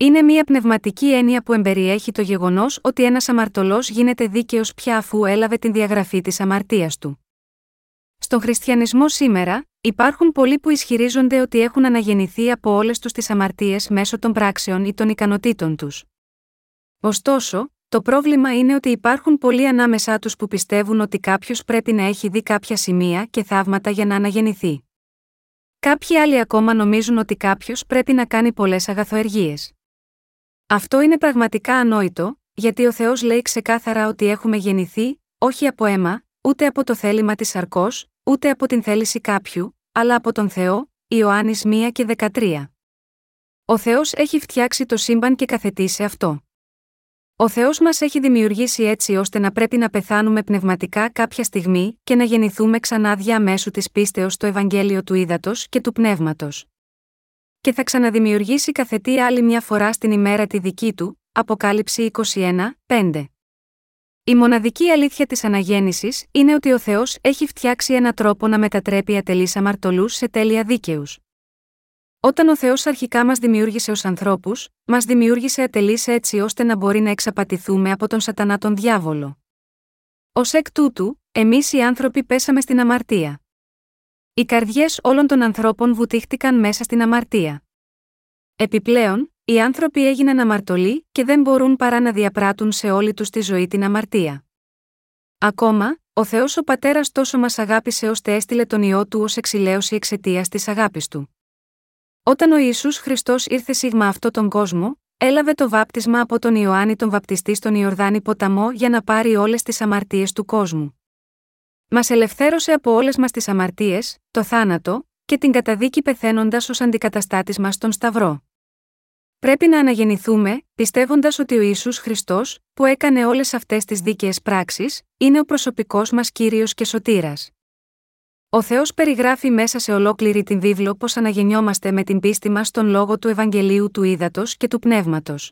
Είναι 0.02 0.22
μια 0.22 0.44
πνευματική 0.44 1.14
έννοια 1.14 1.44
που 1.44 1.54
εμπεριέχει 1.54 2.12
το 2.12 2.22
γεγονός 2.22 2.80
ότι 2.84 3.04
ένας 3.04 3.30
αμαρτωλός 3.30 3.90
γίνεται 3.90 4.28
δίκαιος 4.28 4.74
πια 4.74 4.98
αφού 4.98 5.26
έλαβε 5.26 5.58
την 5.58 5.74
διαγραφή 5.74 6.22
της 6.22 6.40
αμαρτίας 6.40 6.98
του. 6.98 7.26
Στον 8.18 8.42
χριστιανισμό 8.42 9.10
σήμερα, 9.10 9.66
υπάρχουν 9.82 10.32
πολλοί 10.32 10.60
που 10.60 10.70
ισχυρίζονται 10.70 11.42
ότι 11.42 11.60
έχουν 11.60 11.86
αναγεννηθεί 11.86 12.52
από 12.52 12.72
όλες 12.72 13.00
τους 13.00 13.12
τις 13.12 13.30
αμαρτίες 13.30 13.90
μέσω 13.90 14.20
των 14.20 14.34
πράξεων 14.34 14.86
ή 14.86 14.94
των 14.94 15.10
ικανοτήτων 15.10 15.76
τους. 15.76 16.04
Ωστόσο, 17.00 17.72
το 17.90 18.02
πρόβλημα 18.02 18.58
είναι 18.58 18.76
ότι 18.76 18.90
υπάρχουν 18.90 19.38
πολλοί 19.38 19.68
ανάμεσά 19.68 20.20
τους 20.20 20.36
που 20.36 20.48
πιστεύουν 20.48 21.00
ότι 21.00 21.20
κάποιος 21.20 21.64
πρέπει 21.64 21.94
να 21.94 22.04
έχει 22.04 22.30
δει 22.30 22.44
κάποια 22.44 22.76
σημεία 22.76 23.26
και 23.26 23.44
θαύματα 23.44 23.90
για 23.90 24.06
να 24.06 24.16
αναγεννηθεί. 24.16 24.84
Κάποιοι 25.80 26.18
άλλοι 26.18 26.40
ακόμα 26.40 26.74
νομίζουν 26.74 27.18
ότι 27.18 27.36
κάποιος 27.36 27.86
πρέπει 27.86 28.14
να 28.14 28.26
κάνει 28.26 28.54
πολλές 28.54 28.90
αγαθοεργίες. 28.90 29.74
Αυτό 30.72 31.02
είναι 31.02 31.18
πραγματικά 31.18 31.76
ανόητο, 31.76 32.40
γιατί 32.54 32.86
ο 32.86 32.92
Θεός 32.92 33.22
λέει 33.22 33.42
ξεκάθαρα 33.42 34.08
ότι 34.08 34.26
έχουμε 34.26 34.58
γεννηθεί, 34.58 35.22
όχι 35.38 35.68
από 35.68 35.86
αίμα, 35.86 36.24
ούτε 36.42 36.66
από 36.66 36.84
το 36.84 36.96
θέλημα 36.96 37.36
της 37.36 37.56
αρκό, 37.56 37.88
ούτε 38.24 38.50
από 38.50 38.66
την 38.68 38.84
θέληση 38.84 39.22
κάποιου, 39.22 39.78
αλλά 39.92 40.16
από 40.16 40.32
τον 40.32 40.50
Θεό, 40.50 40.92
Ιωάννης 41.08 41.64
1 41.66 41.90
και 41.92 42.06
13. 42.18 42.70
Ο 43.66 43.78
Θεός 43.78 44.14
έχει 44.14 44.40
φτιάξει 44.40 44.86
το 44.86 44.98
σύμπαν 44.98 45.36
και 45.36 45.46
καθετήσει 45.46 46.04
αυτό. 46.04 46.42
Ο 47.36 47.50
Θεός 47.50 47.80
μας 47.80 48.02
έχει 48.02 48.20
δημιουργήσει 48.20 48.84
έτσι 48.84 49.16
ώστε 49.16 49.40
να 49.40 49.52
πρέπει 49.52 49.78
να 49.78 49.90
πεθάνουμε 49.90 50.44
πνευματικά 50.44 51.10
κάποια 51.10 51.44
στιγμή 51.44 52.00
και 52.04 52.16
να 52.16 52.24
γεννηθούμε 52.24 52.80
ξανά 52.80 53.16
διαμέσου 53.16 53.72
της 53.72 53.92
πίστεως 53.92 54.34
στο 54.34 54.48
Ευαγγέλιο 54.48 55.04
του 55.04 55.14
Ήδατος 55.14 55.70
και 55.70 55.82
του 55.82 55.92
Πνεύματος. 55.92 56.66
Και 57.62 57.74
θα 57.74 57.84
ξαναδημιουργήσει 57.84 58.72
καθετή 58.72 59.20
άλλη 59.20 59.42
μια 59.42 59.62
φορά 59.62 59.94
στην 59.94 60.12
ημέρα 60.12 60.48
τη 60.48 60.60
δική 60.60 60.94
του, 60.94 61.22
Αποκάλυψη 61.32 62.12
21, 62.34 62.70
5. 62.86 63.26
Η 64.24 64.36
μοναδική 64.36 64.90
αλήθεια 64.90 65.26
της 65.26 65.44
αναγέννησης 65.44 66.26
είναι 66.32 66.54
ότι 66.54 66.72
ο 66.72 66.80
Θεός 66.80 67.18
έχει 67.22 67.48
φτιάξει 67.48 67.94
ένα 67.94 68.14
τρόπο 68.14 68.48
να 68.48 68.60
μετατρέπει 68.60 69.18
ατελείς 69.18 69.56
αμαρτωλούς 69.56 70.14
σε 70.14 70.30
τέλεια 70.30 70.64
δίκαιους. 70.64 71.20
Όταν 72.20 72.48
ο 72.48 72.58
Θεός 72.58 72.86
αρχικά 72.86 73.26
μας 73.26 73.40
δημιούργησε 73.40 73.92
ως 73.92 74.06
ανθρώπους, 74.06 74.70
μας 74.86 75.06
δημιούργησε 75.06 75.62
ατελείς 75.62 76.08
έτσι 76.08 76.40
ώστε 76.40 76.64
να 76.64 76.76
μπορεί 76.76 77.00
να 77.00 77.10
εξαπατηθούμε 77.10 77.92
από 77.92 78.08
τον 78.08 78.20
Σατανά 78.20 78.58
τον 78.58 78.76
διάβολο. 78.76 79.38
Ω 80.32 80.42
εκ 80.52 80.72
τούτου, 80.72 81.22
εμείς 81.32 81.74
οι 81.74 81.82
άνθρωποι 81.82 82.24
πέσαμε 82.24 82.62
στην 82.62 82.80
αμαρτία. 82.80 83.42
Οι 84.40 84.46
καρδιές 84.46 85.00
όλων 85.04 85.28
των 85.28 85.42
ανθρώπων 85.42 85.94
βουτήχτηκαν 85.94 86.60
μέσα 86.60 86.84
στην 86.84 87.02
αμαρτία. 87.02 87.64
Επιπλέον, 88.56 89.34
οι 89.44 89.62
άνθρωποι 89.62 90.08
έγιναν 90.08 90.40
αμαρτωλοί 90.40 91.08
και 91.12 91.24
δεν 91.24 91.42
μπορούν 91.42 91.76
παρά 91.76 92.00
να 92.00 92.12
διαπράττουν 92.12 92.72
σε 92.72 92.92
όλη 92.92 93.14
τους 93.14 93.30
τη 93.30 93.42
ζωή 93.42 93.68
την 93.68 93.84
αμαρτία. 93.84 94.46
Ακόμα, 95.38 95.98
ο 96.14 96.24
Θεός 96.24 96.58
ο 96.58 96.64
Πατέρας 96.64 97.12
τόσο 97.12 97.38
μας 97.38 97.60
αγάπησε 97.60 98.10
ώστε 98.10 98.36
έστειλε 98.36 98.66
τον 98.66 98.82
ιό 98.82 99.08
του 99.08 99.22
ως 99.22 99.38
εξηλαίωση 99.38 99.96
εξαιτίας 99.96 100.48
της 100.48 100.68
αγάπης 100.68 101.08
του. 101.08 101.36
Όταν 102.24 102.52
ο 102.52 102.58
Ιησούς 102.58 102.98
Χριστός 102.98 103.46
ήρθε 103.46 103.74
σίγμα 103.74 104.08
αυτό 104.08 104.32
τον 104.32 104.50
κόσμο, 104.50 105.00
έλαβε 105.18 105.54
το 105.54 105.70
βάπτισμα 105.70 106.20
από 106.20 106.40
τον 106.40 106.56
Ιωάννη 106.56 106.96
τον 106.96 107.10
Βαπτιστή 107.10 107.56
στον 107.56 107.76
Ιορδάνη 107.76 108.22
ποταμό 108.22 108.72
για 108.72 108.90
να 108.90 109.02
πάρει 109.02 109.36
όλες 109.36 109.64
τις 109.64 109.82
αμαρτίες 109.82 110.32
του 110.32 110.46
κόσμου. 110.46 110.99
Μας 111.92 112.10
ελευθέρωσε 112.10 112.72
από 112.72 112.92
όλες 112.92 113.18
μας 113.18 113.32
τις 113.32 113.48
αμαρτίες, 113.48 114.18
το 114.32 114.44
θάνατο, 114.44 115.08
και 115.26 115.38
την 115.38 115.52
καταδίκη 115.52 116.02
πεθαίνοντας 116.02 116.70
ως 116.70 116.82
αντικαταστάτης 116.82 117.60
μας 117.60 117.76
στον 117.76 117.92
Σταυρό. 117.92 118.44
Πρέπει 119.40 119.68
να 119.68 119.80
αναγεννηθούμε, 119.80 120.62
πιστεύοντας 120.76 121.40
ότι 121.40 121.58
ο 121.58 121.62
Ιησούς 121.62 121.98
Χριστός, 121.98 122.60
που 122.74 122.86
έκανε 122.86 123.26
όλες 123.26 123.54
αυτές 123.54 123.86
τις 123.86 124.00
δίκαιες 124.02 124.42
πράξεις, 124.42 125.02
είναι 125.18 125.40
ο 125.40 125.44
προσωπικός 125.44 126.12
μας 126.12 126.32
κύριος 126.32 126.74
και 126.74 126.86
σωτήρας. 126.86 127.50
Ο 128.50 128.62
Θεός 128.62 128.94
περιγράφει 128.94 129.50
μέσα 129.50 129.80
σε 129.80 129.94
ολόκληρη 129.94 130.44
την 130.44 130.60
βίβλο 130.60 130.96
πώς 130.96 131.18
αναγεννιόμαστε 131.18 131.92
με 131.92 132.04
την 132.04 132.20
πίστη 132.20 132.50
μας 132.50 132.68
στον 132.68 132.88
λόγο 132.88 133.20
του 133.20 133.28
Ευαγγελίου 133.28 133.92
του 133.92 134.04
Ήδατος 134.04 134.58
και 134.58 134.68
του 134.68 134.80
Πνεύματος. 134.80 135.52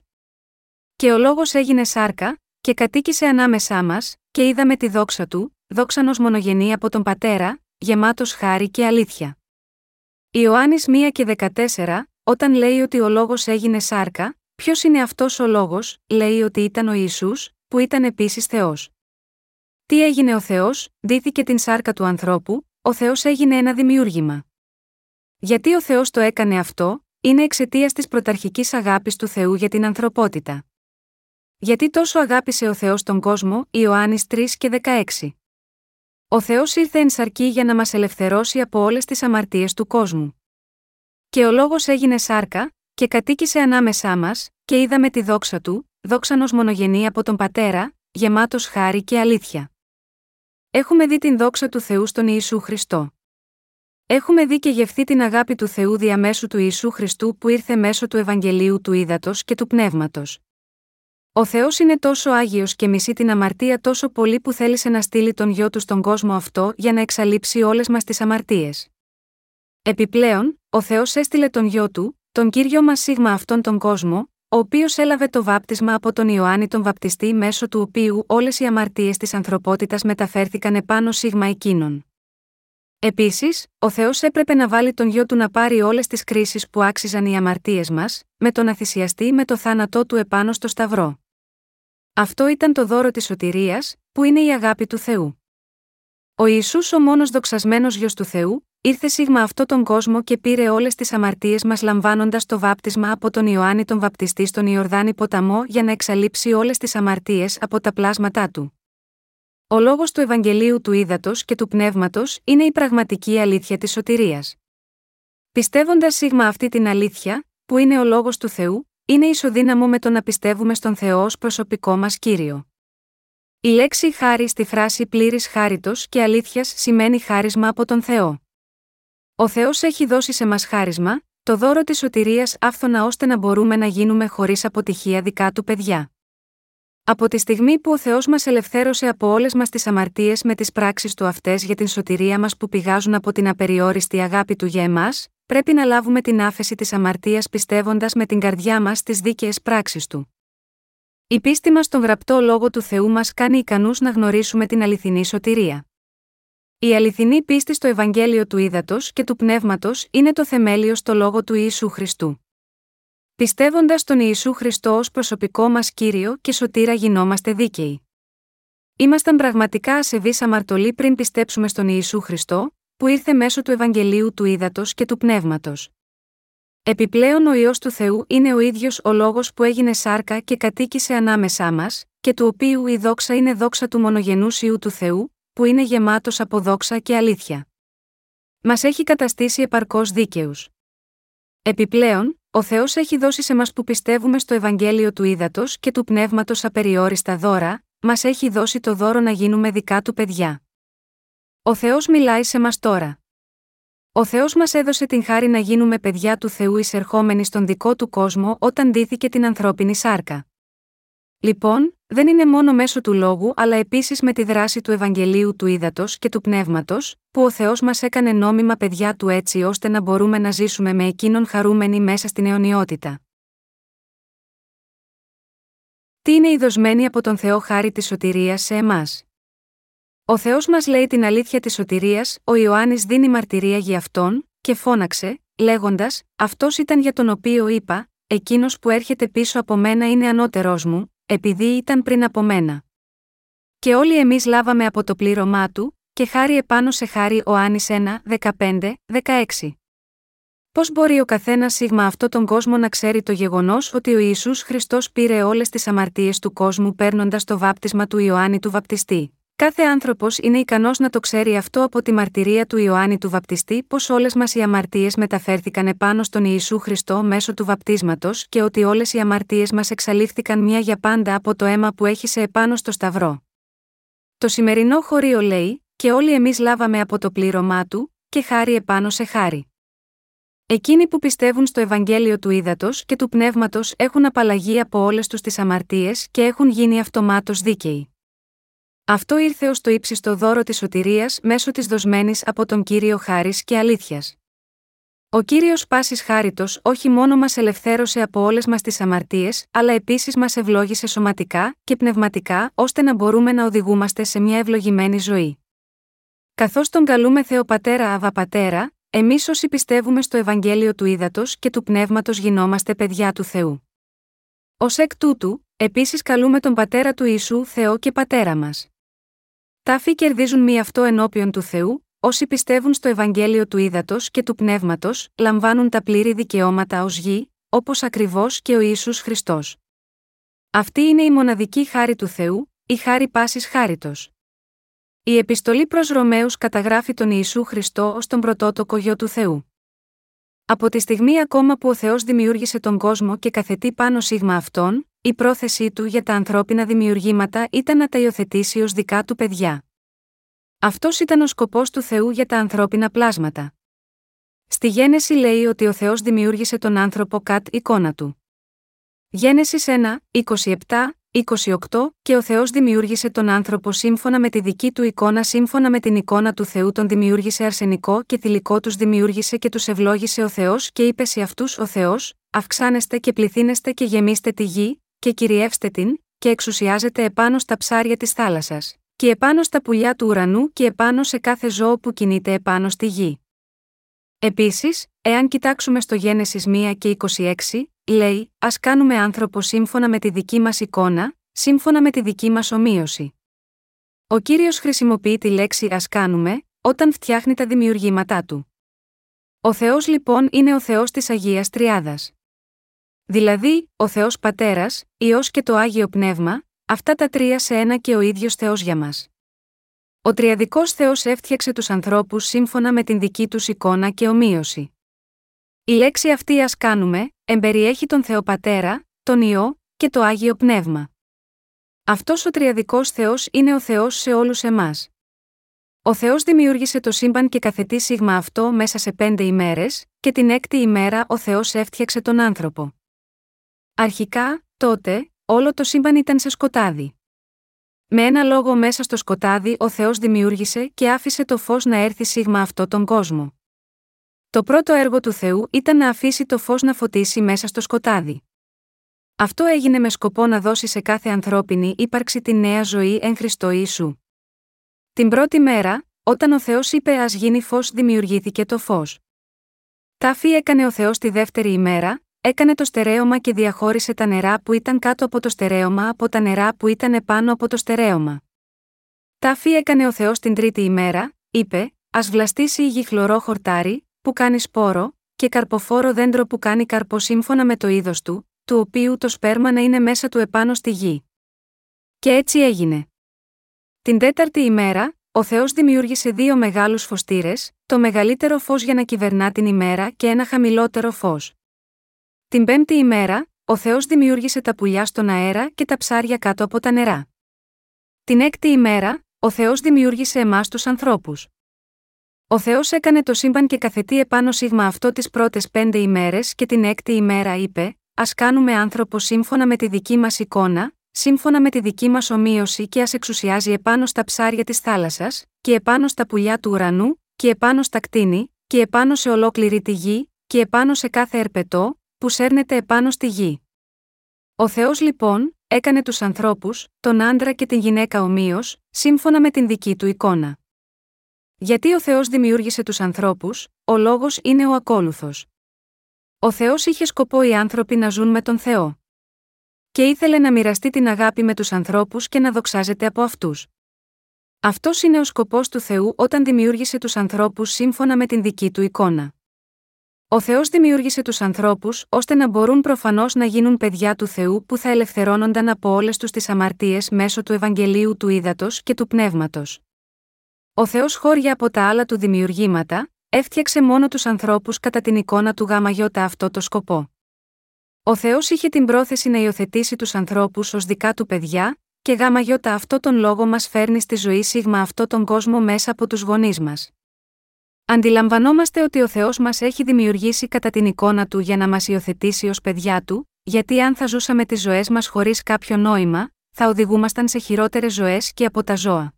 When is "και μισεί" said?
62.76-63.14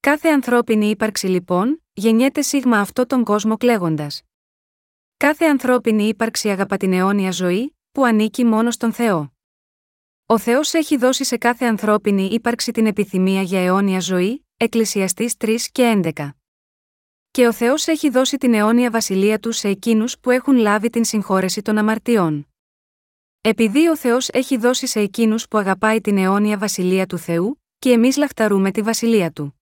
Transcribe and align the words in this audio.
Κάθε 0.00 0.28
ανθρώπινη 0.28 0.90
ύπαρξη 0.90 1.26
λοιπόν, 1.26 1.82
γεννιέται 1.92 2.42
σίγμα 2.42 2.78
αυτό 2.78 3.06
τον 3.06 3.24
κόσμο 3.24 3.56
κλαίγοντας. 3.56 4.22
Κάθε 5.16 5.44
ανθρώπινη 5.44 6.08
ύπαρξη 6.08 6.48
αγαπά 6.48 6.76
την 6.76 6.92
αιώνια 6.92 7.30
ζωή, 7.30 7.76
που 7.92 8.04
ανήκει 8.04 8.44
μόνο 8.44 8.70
στον 8.70 8.92
Θεό. 8.92 9.32
Ο 10.26 10.38
Θεός 10.38 10.74
έχει 10.74 10.96
δώσει 10.96 11.24
σε 11.24 11.36
κάθε 11.36 11.64
ανθρώπινη 11.64 12.24
ύπαρξη 12.24 12.72
την 12.72 12.86
επιθυμία 12.86 13.42
για 13.42 13.64
αιώνια 13.64 14.00
ζωή, 14.00 14.46
Εκκλησιαστής 14.56 15.34
3 15.38 15.56
και 15.72 16.00
11. 16.16 16.41
Και 17.32 17.46
ο 17.46 17.52
Θεός 17.52 17.86
έχει 17.86 18.10
δώσει 18.10 18.36
την 18.36 18.54
αιώνια 18.54 18.90
βασιλεία 18.90 19.38
τους 19.38 19.56
σε 19.56 19.68
εκείνους 19.68 20.18
που 20.18 20.30
έχουν 20.30 20.56
λάβει 20.56 20.90
την 20.90 21.04
συγχώρεση 21.04 21.62
των 21.62 21.78
αμαρτιών. 21.78 22.48
Επειδή 23.40 23.88
ο 23.88 23.96
Θεός 23.96 24.28
έχει 24.28 24.56
δώσει 24.56 24.86
σε 24.86 25.00
εκείνους 25.00 25.48
που 25.48 25.58
αγαπάει 25.58 26.00
την 26.00 26.18
αιώνια 26.18 26.58
βασιλεία 26.58 27.06
του 27.06 27.18
Θεού, 27.18 27.62
και 27.78 27.90
εμείς 27.90 28.16
λαχταρούμε 28.16 28.70
τη 28.70 28.82
βασιλεία 28.82 29.30
του. 29.32 29.60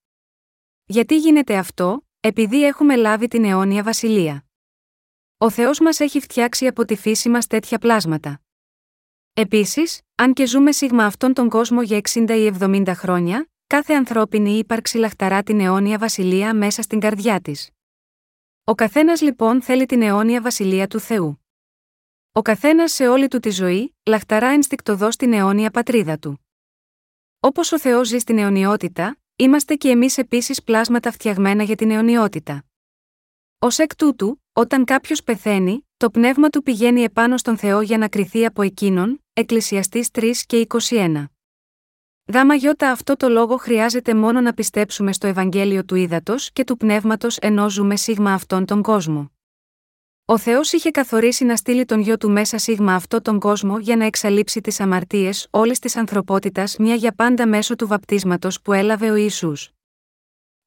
Γιατί 0.84 1.16
γίνεται 1.16 1.56
αυτό, 1.56 2.06
επειδή 2.20 2.64
έχουμε 2.64 2.96
λάβει 2.96 3.28
την 3.28 3.44
αιώνια 3.44 3.82
βασιλεία. 3.82 4.44
Ο 5.38 5.50
Θεός 5.50 5.80
μας 5.80 6.00
έχει 6.00 6.20
φτιάξει 6.20 6.66
από 6.66 6.84
τη 6.84 6.96
φύση 6.96 7.28
μας 7.28 7.46
τέτοια 7.46 7.78
πλάσματα. 7.78 8.40
Επίσης, 9.32 10.00
αν 10.14 10.32
και 10.32 10.46
ζούμε 10.46 10.72
σίγμα 10.72 11.04
αυτόν 11.04 11.34
τον 11.34 11.48
κόσμο 11.48 11.82
για 11.82 12.00
60 12.08 12.28
ή 12.28 12.52
70 12.60 12.92
χρόνια, 12.94 13.48
κάθε 13.70 13.92
ανθρώπινη 13.92 14.58
ύπαρξη 14.58 14.98
λαχταρά 14.98 15.42
την 15.42 15.60
αιώνια 15.60 15.98
βασιλεία 15.98 16.54
μέσα 16.54 16.82
στην 16.82 17.00
καρδιά 17.00 17.40
της. 17.40 17.70
Ο 18.64 18.74
καθένας 18.74 19.20
λοιπόν 19.20 19.62
θέλει 19.62 19.86
την 19.86 20.02
αιώνια 20.02 20.40
βασιλεία 20.40 20.86
του 20.86 21.00
Θεού. 21.00 21.44
Ο 22.32 22.42
καθένας 22.42 22.92
σε 22.92 23.08
όλη 23.08 23.28
του 23.28 23.38
τη 23.38 23.50
ζωή, 23.50 23.96
λαχταρά 24.06 24.48
ενστικτοδός 24.48 25.16
την 25.16 25.32
αιώνια 25.32 25.70
πατρίδα 25.70 26.18
του. 26.18 26.46
Όπως 27.40 27.72
ο 27.72 27.78
Θεός 27.78 28.08
ζει 28.08 28.18
στην 28.18 28.38
αιωνιότητα, 28.38 29.18
είμαστε 29.36 29.74
και 29.74 29.88
εμείς 29.88 30.18
επίσης 30.18 30.62
πλάσματα 30.62 31.10
φτιαγμένα 31.10 31.62
για 31.62 31.76
την 31.76 31.90
αιωνιότητα. 31.90 32.64
Ω 33.58 33.66
εκ 33.76 33.96
τούτου, 33.96 34.42
όταν 34.52 34.84
κάποιος 34.84 35.22
πεθαίνει, 35.22 35.88
το 35.96 36.10
πνεύμα 36.10 36.48
του 36.48 36.62
πηγαίνει 36.62 37.02
επάνω 37.02 37.36
στον 37.36 37.56
Θεό 37.56 37.80
για 37.80 37.98
να 37.98 38.08
κριθεί 38.08 38.44
από 38.44 38.62
εκείνον, 38.62 39.24
Εκκλησιαστής 39.32 40.08
3 40.12 40.32
και 40.46 40.66
21. 40.88 41.24
Γάμα 42.32 42.54
γιώτα 42.54 42.90
αυτό 42.90 43.16
το 43.16 43.28
λόγο 43.28 43.56
χρειάζεται 43.56 44.14
μόνο 44.14 44.40
να 44.40 44.52
πιστέψουμε 44.52 45.12
στο 45.12 45.26
Ευαγγέλιο 45.26 45.84
του 45.84 45.94
Ήδατος 45.94 46.52
και 46.52 46.64
του 46.64 46.76
Πνεύματος 46.76 47.36
ενώ 47.36 47.70
ζούμε 47.70 47.96
σίγμα 47.96 48.32
αυτόν 48.32 48.64
τον 48.64 48.82
κόσμο. 48.82 49.30
Ο 50.24 50.38
Θεός 50.38 50.72
είχε 50.72 50.90
καθορίσει 50.90 51.44
να 51.44 51.56
στείλει 51.56 51.84
τον 51.84 52.00
γιο 52.00 52.16
του 52.16 52.30
μέσα 52.30 52.58
σίγμα 52.58 52.94
αυτόν 52.94 53.22
τον 53.22 53.38
κόσμο 53.38 53.78
για 53.78 53.96
να 53.96 54.04
εξαλείψει 54.04 54.60
τις 54.60 54.80
αμαρτίες 54.80 55.46
όλης 55.50 55.78
της 55.78 55.96
ανθρωπότητας 55.96 56.76
μια 56.76 56.94
για 56.94 57.12
πάντα 57.12 57.48
μέσω 57.48 57.76
του 57.76 57.86
βαπτίσματος 57.86 58.60
που 58.60 58.72
έλαβε 58.72 59.10
ο 59.10 59.14
Ισού. 59.14 59.52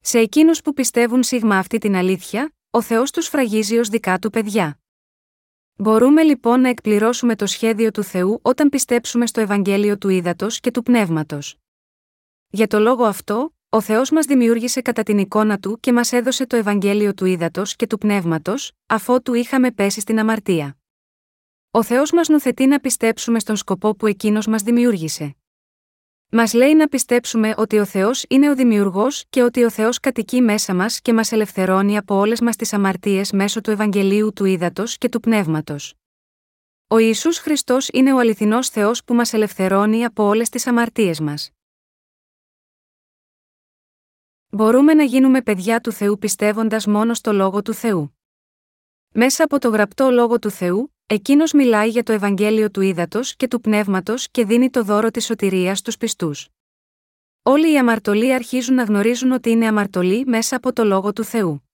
Σε 0.00 0.18
εκείνους 0.18 0.62
που 0.62 0.72
πιστεύουν 0.72 1.22
σίγμα 1.22 1.58
αυτή 1.58 1.78
την 1.78 1.96
αλήθεια, 1.96 2.52
ο 2.70 2.82
Θεός 2.82 3.10
τους 3.10 3.28
φραγίζει 3.28 3.78
ως 3.78 3.88
δικά 3.88 4.18
του 4.18 4.30
παιδιά. 4.30 4.78
Μπορούμε 5.76 6.22
λοιπόν 6.22 6.60
να 6.60 6.68
εκπληρώσουμε 6.68 7.36
το 7.36 7.46
σχέδιο 7.46 7.90
του 7.90 8.02
Θεού 8.02 8.38
όταν 8.42 8.68
πιστέψουμε 8.68 9.26
στο 9.26 9.40
Ευαγγέλιο 9.40 9.98
του 9.98 10.08
Ήδατος 10.08 10.60
και 10.60 10.70
του 10.70 10.82
Πνεύματος. 10.82 11.56
Για 12.48 12.66
το 12.66 12.78
λόγο 12.78 13.04
αυτό, 13.04 13.54
ο 13.68 13.80
Θεός 13.80 14.10
μας 14.10 14.26
δημιούργησε 14.26 14.80
κατά 14.80 15.02
την 15.02 15.18
εικόνα 15.18 15.58
του 15.58 15.78
και 15.80 15.92
μας 15.92 16.12
έδωσε 16.12 16.46
το 16.46 16.56
Ευαγγέλιο 16.56 17.14
του 17.14 17.24
Ήδατος 17.24 17.76
και 17.76 17.86
του 17.86 17.98
Πνεύματος, 17.98 18.72
αφότου 18.86 19.34
είχαμε 19.34 19.70
πέσει 19.70 20.00
στην 20.00 20.18
αμαρτία. 20.18 20.76
Ο 21.70 21.82
Θεός 21.82 22.12
μας 22.12 22.28
νουθετεί 22.28 22.66
να 22.66 22.80
πιστέψουμε 22.80 23.38
στον 23.38 23.56
σκοπό 23.56 23.94
που 23.94 24.06
εκείνος 24.06 24.46
μας 24.46 24.62
δημιούργησε. 24.62 25.36
Μας 26.36 26.52
λέει 26.52 26.74
να 26.74 26.88
πιστέψουμε 26.88 27.54
ότι 27.56 27.78
ο 27.78 27.84
Θεός 27.84 28.24
είναι 28.28 28.50
ο 28.50 28.54
Δημιουργός 28.54 29.24
και 29.30 29.42
ότι 29.42 29.64
ο 29.64 29.70
Θεός 29.70 30.00
κατοικεί 30.00 30.40
μέσα 30.40 30.74
μας 30.74 31.00
και 31.00 31.12
μας 31.12 31.32
ελευθερώνει 31.32 31.96
από 31.96 32.14
όλες 32.14 32.40
μας 32.40 32.56
τις 32.56 32.72
αμαρτίες 32.72 33.32
μέσω 33.32 33.60
του 33.60 33.70
Ευαγγελίου 33.70 34.32
του 34.32 34.44
Ήδατος 34.44 34.98
και 34.98 35.08
του 35.08 35.20
Πνεύματος. 35.20 35.94
Ο 36.86 36.98
Ισού 36.98 37.32
Χριστός 37.34 37.88
είναι 37.92 38.12
ο 38.12 38.18
αληθινός 38.18 38.68
Θεός 38.68 39.04
που 39.04 39.14
μας 39.14 39.32
ελευθερώνει 39.32 40.04
από 40.04 40.24
όλες 40.24 40.48
τις 40.48 40.66
αμαρτίες 40.66 41.20
μας. 41.20 41.50
Μπορούμε 44.48 44.94
να 44.94 45.02
γίνουμε 45.02 45.42
παιδιά 45.42 45.80
του 45.80 45.92
Θεού 45.92 46.18
πιστεύοντας 46.18 46.86
μόνο 46.86 47.14
στο 47.14 47.32
λόγο 47.32 47.62
του 47.62 47.74
Θεού. 47.74 48.18
Μέσα 49.08 49.44
από 49.44 49.58
το 49.58 49.68
γραπτό 49.68 50.10
λόγο 50.10 50.38
του 50.38 50.50
Θεού, 50.50 50.93
Εκείνος 51.06 51.52
μιλάει 51.52 51.88
για 51.88 52.02
το 52.02 52.12
Ευαγγέλιο 52.12 52.70
του 52.70 52.80
ύδατο 52.80 53.20
και 53.36 53.48
του 53.48 53.60
πνεύματος 53.60 54.28
και 54.30 54.44
δίνει 54.44 54.70
το 54.70 54.82
δώρο 54.82 55.10
της 55.10 55.24
σωτηρίας 55.24 55.78
στους 55.78 55.96
πιστούς. 55.96 56.48
Όλοι 57.42 57.72
οι 57.72 57.78
αμαρτωλοί 57.78 58.34
αρχίζουν 58.34 58.74
να 58.74 58.82
γνωρίζουν 58.82 59.32
ότι 59.32 59.50
είναι 59.50 59.66
αμαρτωλοί 59.66 60.24
μέσα 60.26 60.56
από 60.56 60.72
το 60.72 60.84
λόγο 60.84 61.12
του 61.12 61.24
Θεού. 61.24 61.68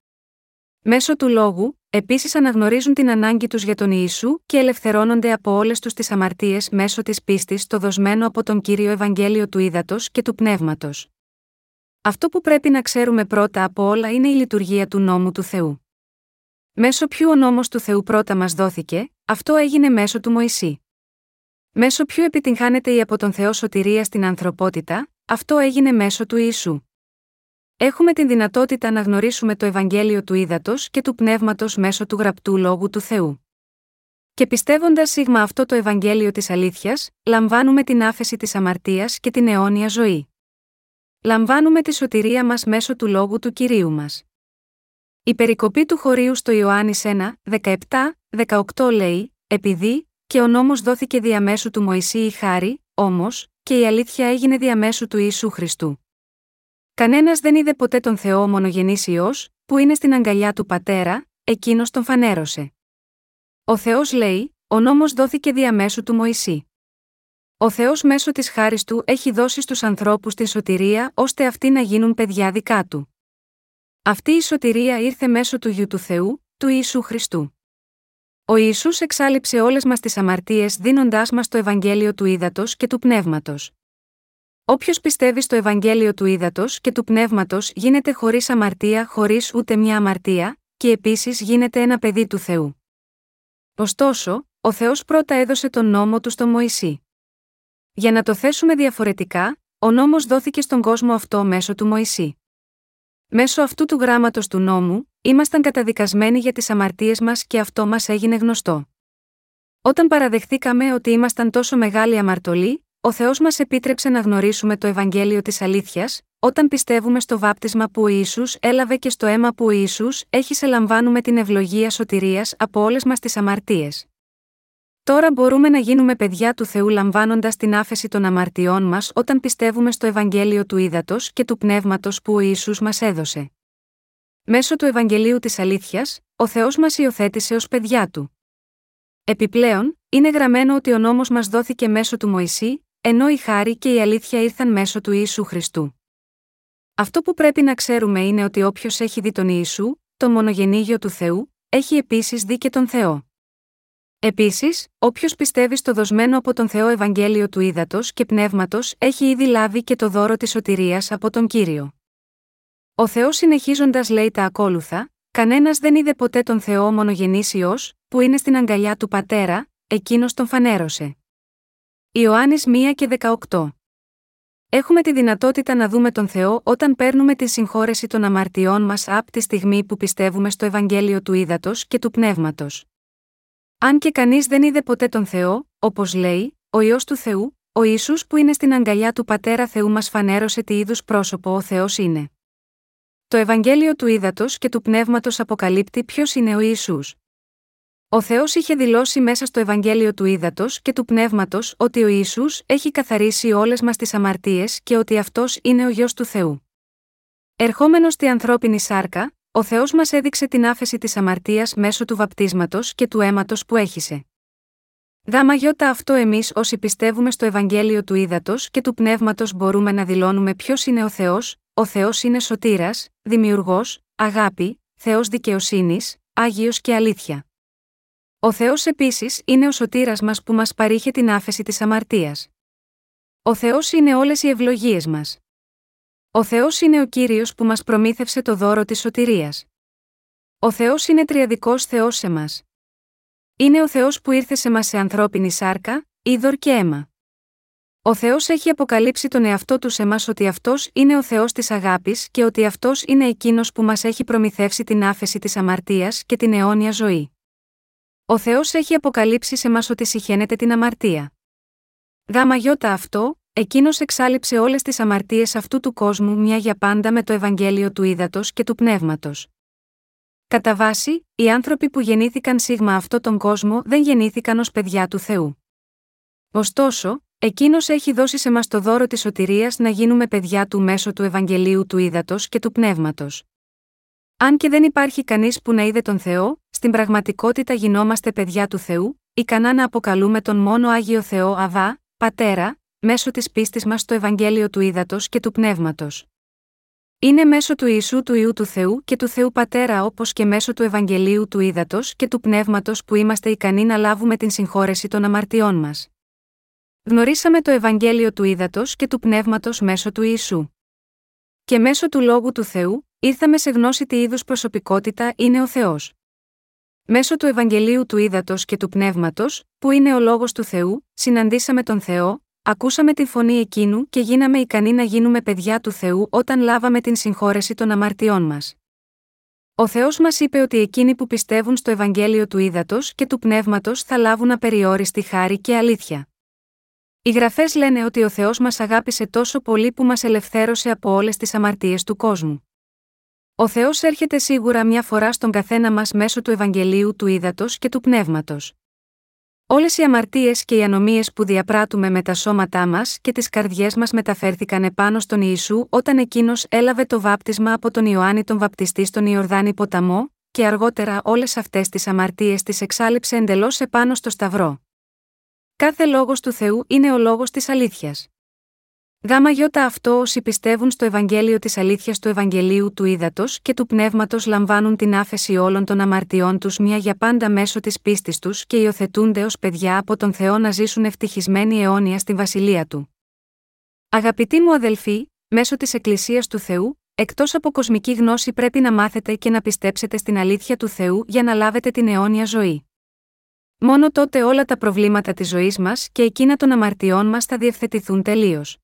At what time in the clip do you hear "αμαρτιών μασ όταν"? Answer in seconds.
128.24-129.40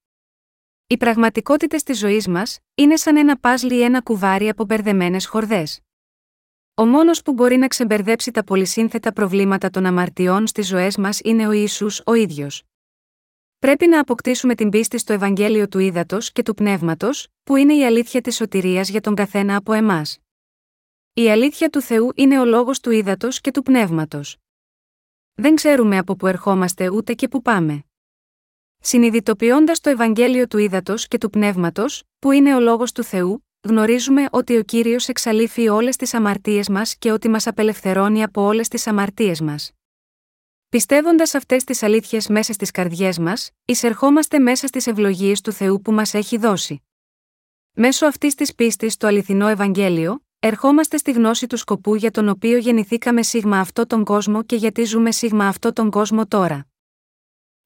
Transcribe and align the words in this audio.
Οι 0.89 0.97
πραγματικότητες 0.97 1.83
της 1.83 1.99
ζωής 1.99 2.29
μας 2.29 2.59
είναι 2.75 2.97
σαν 2.97 3.17
ένα 3.17 3.39
πάζλι 3.39 3.75
ή 3.75 3.83
ένα 3.83 4.03
κουβάρι 4.03 4.49
από 4.49 4.65
μπερδεμένες 4.65 5.27
χορδές. 5.27 5.81
Ο 6.75 6.87
μόνος 6.87 7.23
που 7.23 7.33
μπορεί 7.33 7.57
να 7.57 7.69
ξεμπερδέψει 7.69 8.31
τα 8.31 8.45
πολυσύνθετα 8.45 9.13
προβλήματα 9.13 9.71
των 9.71 9.87
αμαρτιών 9.87 10.47
στις 10.47 10.67
ζωές 10.67 10.97
μας 10.97 11.21
είναι 11.25 11.47
ο 11.47 11.53
Ισού 11.53 11.87
ο 12.05 12.15
ίδιος. 12.15 12.63
Πρέπει 13.59 13.87
να 13.87 14.01
αποκτήσουμε 14.01 14.55
την 14.55 14.71
πίστη 14.71 14.99
στο 14.99 15.13
Ευαγγέλιο 15.13 15.69
του 15.69 15.79
Ήδατος 15.79 16.33
και 16.33 16.43
του 16.43 16.55
Πνεύματος, 16.55 17.29
που 17.43 17.57
είναι 17.57 17.75
η 17.75 17.85
αλήθεια 17.85 18.21
της 18.21 18.37
σωτηρίας 18.37 18.89
για 18.89 19.01
τον 19.01 19.15
καθένα 19.15 19.57
από 19.57 19.73
εμάς. 19.73 20.19
Η 21.13 21.31
αλήθεια 21.31 21.71
του 21.71 21.81
Θεού 21.81 22.11
είναι 22.15 22.41
ο 22.41 22.45
λόγος 22.45 22.81
του 22.81 22.91
Ήδατος 22.91 23.41
και 23.41 23.51
του 23.51 23.63
Πνεύματος. 23.63 24.37
Δεν 25.35 25.55
ξέρουμε 25.55 25.99
από 25.99 26.17
πού 26.17 26.27
ερχόμαστε 26.27 26.91
ούτε 26.91 27.15
και 27.15 27.29
πού 27.29 27.43
πάμε. 27.43 27.86
Συνειδητοποιώντας 28.89 29.81
το 29.81 29.91
Ευαγγέλιο 29.91 30.47
του 30.47 30.59
Ήδατος 30.59 31.09
και 31.09 31.19
του 31.19 31.31
Πνεύματος, 31.31 32.03
που 32.19 32.31
είναι 32.31 32.55
ο 32.55 32.61
λόγος 32.61 32.93
του 32.93 33.03
Θεού, 33.03 33.47
γνωρίζουμε 33.61 34.27
ότι 34.31 34.57
ο 34.57 34.63
κύριος 34.63 35.09
εξαλείφει 35.09 35.69
όλες 35.69 35.97
τις 35.97 36.15
αμαρτίες 36.15 36.69
μας 36.69 36.97
και 36.97 37.13
ότι 37.13 37.29
μας 37.29 37.47
απελευθερώνει 37.47 38.23
από 38.23 38.43
όλες 38.43 38.69
τις 38.69 38.87
αμαρτίες 38.87 39.41
μας. 39.41 39.73
Πιστεύοντας 40.69 41.35
αυτές 41.35 41.65
τις 41.65 41.83
αλήθειες 41.83 42.29
μέσα 42.29 42.53
στις 42.53 42.71
καρδιές 42.71 43.19
μας, 43.19 43.51
εισερχόμαστε 43.65 44.39
μέσα 44.39 44.67
στις 44.67 44.87
ευλογίες 44.87 45.41
του 45.41 45.53
Θεού 45.53 45.81
που 45.81 45.93
μας 45.93 46.15
έχει 46.15 46.37
δώσει. 46.37 46.83
Μέσω 47.73 48.07
αυτής 48.07 48.35
της 48.35 48.55
πίστης 48.55 48.93
στο 48.93 49.07
αληθινό 49.07 49.49
Ευαγγέλιο, 49.49 50.25
ερχόμαστε 50.39 50.97
στη 50.97 51.13
γνώση 51.13 51.47
του 51.47 51.57
σκοπού 51.57 51.95
για 51.95 52.11
τον 52.11 52.29
οποίο 52.29 52.59
γεννηθήκαμε 52.59 53.23
σίγμα 53.23 53.59
αυτό 53.59 53.87
τον 53.87 54.05
κόσμο 54.05 54.43
και 54.43 54.57
γιατί 54.57 54.85
ζούμε 54.85 55.11
σίγμα 55.11 55.47
αυτό 55.47 55.73
τον 55.73 55.91
κόσμο 55.91 56.27
τώρα. 56.27 56.67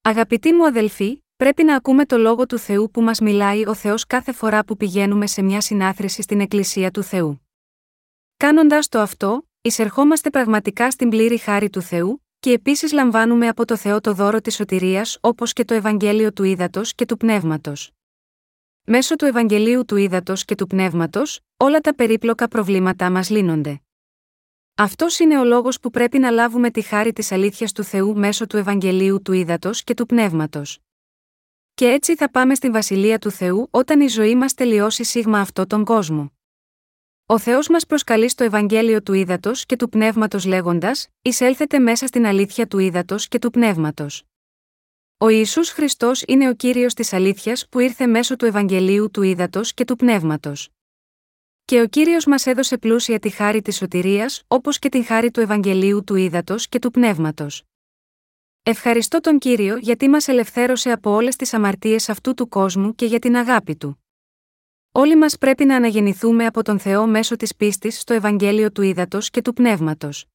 Αγαπητοί 0.03 0.53
μου 0.53 0.66
αδελφοί, 0.66 1.24
πρέπει 1.36 1.64
να 1.64 1.76
ακούμε 1.76 2.05
το 2.05 2.16
λόγο 2.18 2.46
του 2.46 2.59
Θεού 2.59 2.90
που 2.90 3.03
μας 3.03 3.20
μιλάει 3.20 3.66
ο 3.66 3.74
Θεός 3.74 4.07
κάθε 4.07 4.32
φορά 4.32 4.64
που 4.64 4.76
πηγαίνουμε 4.76 5.26
σε 5.26 5.42
μια 5.42 5.61
συνάθρηση 5.61 6.22
στην 6.22 6.40
Εκκλησία 6.40 6.90
του 6.90 7.03
Θεού. 7.03 7.46
Κάνοντας 8.36 8.88
το 8.88 8.98
αυτό, 9.01 9.48
εισερχόμαστε 9.61 10.30
πραγματικά 10.30 10.90
στην 10.90 11.09
πλήρη 11.09 11.38
χάρη 11.38 11.70
του 11.70 11.82
Θεού, 11.82 12.24
και 12.40 12.53
επίσης 12.53 12.92
λαμβάνουμε 12.92 13.48
από 13.48 13.64
το 13.64 13.76
Θεό 13.76 14.01
το 14.01 14.12
δώρο 14.12 14.40
της 14.40 14.55
σωτηρίας 14.55 15.18
όπως 15.20 15.53
και 15.53 15.64
το 15.64 15.74
Ευαγγέλιο 15.74 16.32
του 16.32 16.44
Ήδατος 16.44 16.94
και 16.94 17.05
του 17.07 17.16
Πνεύματος. 17.16 17.90
Μέσω 18.84 19.16
του 19.16 19.24
Ευαγγελίου 19.24 19.84
του 19.84 19.96
Ήδατος 19.96 20.44
και 20.44 20.55
του 20.55 20.66
Πνεύματος, 20.66 21.40
όλα 21.57 21.80
τα 21.80 21.94
περίπλοκα 21.94 22.48
προβλήματά 22.48 23.11
μας 23.11 23.30
λύνονται. 23.30 23.80
Αυτός 24.82 25.18
είναι 25.18 25.38
ο 25.38 25.44
λόγος 25.44 25.80
που 25.80 25.90
πρέπει 25.90 26.18
να 26.18 26.30
λάβουμε 26.30 26.70
τη 26.70 26.82
χάρη 26.82 27.12
της 27.12 27.32
αλήθειας 27.32 27.72
του 27.72 27.82
Θεού 27.82 28.18
μέσω 28.18 28.46
του 28.46 28.56
Ευαγγελίου 28.56 29.22
του 29.22 29.32
Ήδατος 29.32 29.84
και 29.84 29.94
του 29.94 30.06
Πνεύματος. 30.06 30.78
Και 31.74 31.86
έτσι 31.86 32.16
θα 32.16 32.30
πάμε 32.30 32.54
στην 32.54 32.72
βασιλεία 32.72 33.18
του 33.18 33.30
Θεού 33.30 33.68
όταν 33.70 34.00
η 34.00 34.06
ζωή 34.06 34.34
μας 34.34 34.54
τελειώσει 34.54 35.04
σίγμα 35.04 35.40
αυτό 35.40 35.66
τον 35.66 35.84
κόσμο. 35.84 36.32
Ο 37.26 37.38
Θεός 37.38 37.68
μας 37.68 37.86
προσκαλεί 37.86 38.28
στο 38.28 38.44
Ευαγγέλιο 38.44 39.02
του 39.02 39.12
Ήδατος 39.12 39.66
και 39.66 39.76
του 39.76 39.88
Πνεύματος 39.88 40.44
λέγοντας: 40.44 41.08
Εισέλθετε 41.22 41.78
μέσα 41.78 42.06
στην 42.06 42.26
αλήθεια 42.26 42.66
του 42.66 42.78
Ήδατος 42.78 43.28
και 43.28 43.38
του 43.38 43.50
Πνεύματος. 43.50 44.24
Ο 45.18 45.28
Ιησούς 45.28 45.70
Χριστός 45.70 46.22
είναι 46.26 46.48
ο 46.48 46.54
κύριος 46.54 46.94
της 46.94 47.12
αλήθειας 47.12 47.68
που 47.68 47.78
ήρθε 47.78 48.06
μέσω 48.06 48.36
του 48.36 48.44
Ευαγγελίου 48.44 49.10
του 49.10 49.22
Ήδατος 49.22 49.74
και 49.74 49.84
του 49.84 49.96
Πνεύματος. 49.96 50.68
Και 51.64 51.80
ο 51.80 51.86
κύριος 51.86 52.26
μας 52.26 52.46
έδωσε 52.46 52.78
πλούσια 52.78 53.18
τη 53.18 53.30
χάρη 53.30 53.62
της 53.62 53.76
σωτηρίας, 53.76 54.42
όπως 54.46 54.78
και 54.78 54.88
την 54.88 55.04
χάρη 55.04 55.30
του 55.30 55.40
Ευαγγελίου 55.40 56.04
του 56.04 56.14
Ήδατος 56.14 56.68
και 56.68 56.78
του 56.78 56.90
Πνεύματος. 56.90 57.62
Ευχαριστώ 58.62 59.20
τον 59.20 59.38
κύριο 59.38 59.76
γιατί 59.76 60.08
μας 60.08 60.28
ελευθέρωσε 60.28 60.90
από 60.90 61.11
όλες 61.11 61.36
τις 61.36 61.54
αμαρτίες 61.54 62.08
αυτού 62.08 62.34
του 62.34 62.48
κόσμου 62.48 62.94
και 62.94 63.06
για 63.06 63.18
την 63.18 63.36
αγάπη 63.36 63.76
του. 63.76 64.04
Όλοι 64.92 65.16
μας 65.16 65.38
πρέπει 65.38 65.64
να 65.64 65.76
αναγεννηθούμε 65.76 66.46
από 66.46 66.62
τον 66.62 66.78
Θεό 66.78 67.06
μέσω 67.06 67.36
της 67.36 67.56
πίστης 67.56 68.00
στο 68.00 68.14
Ευαγγέλιο 68.14 68.72
του 68.72 68.82
Ήδατος 68.82 69.30
και 69.30 69.42
του 69.42 69.52
Πνεύματος. 69.52 70.26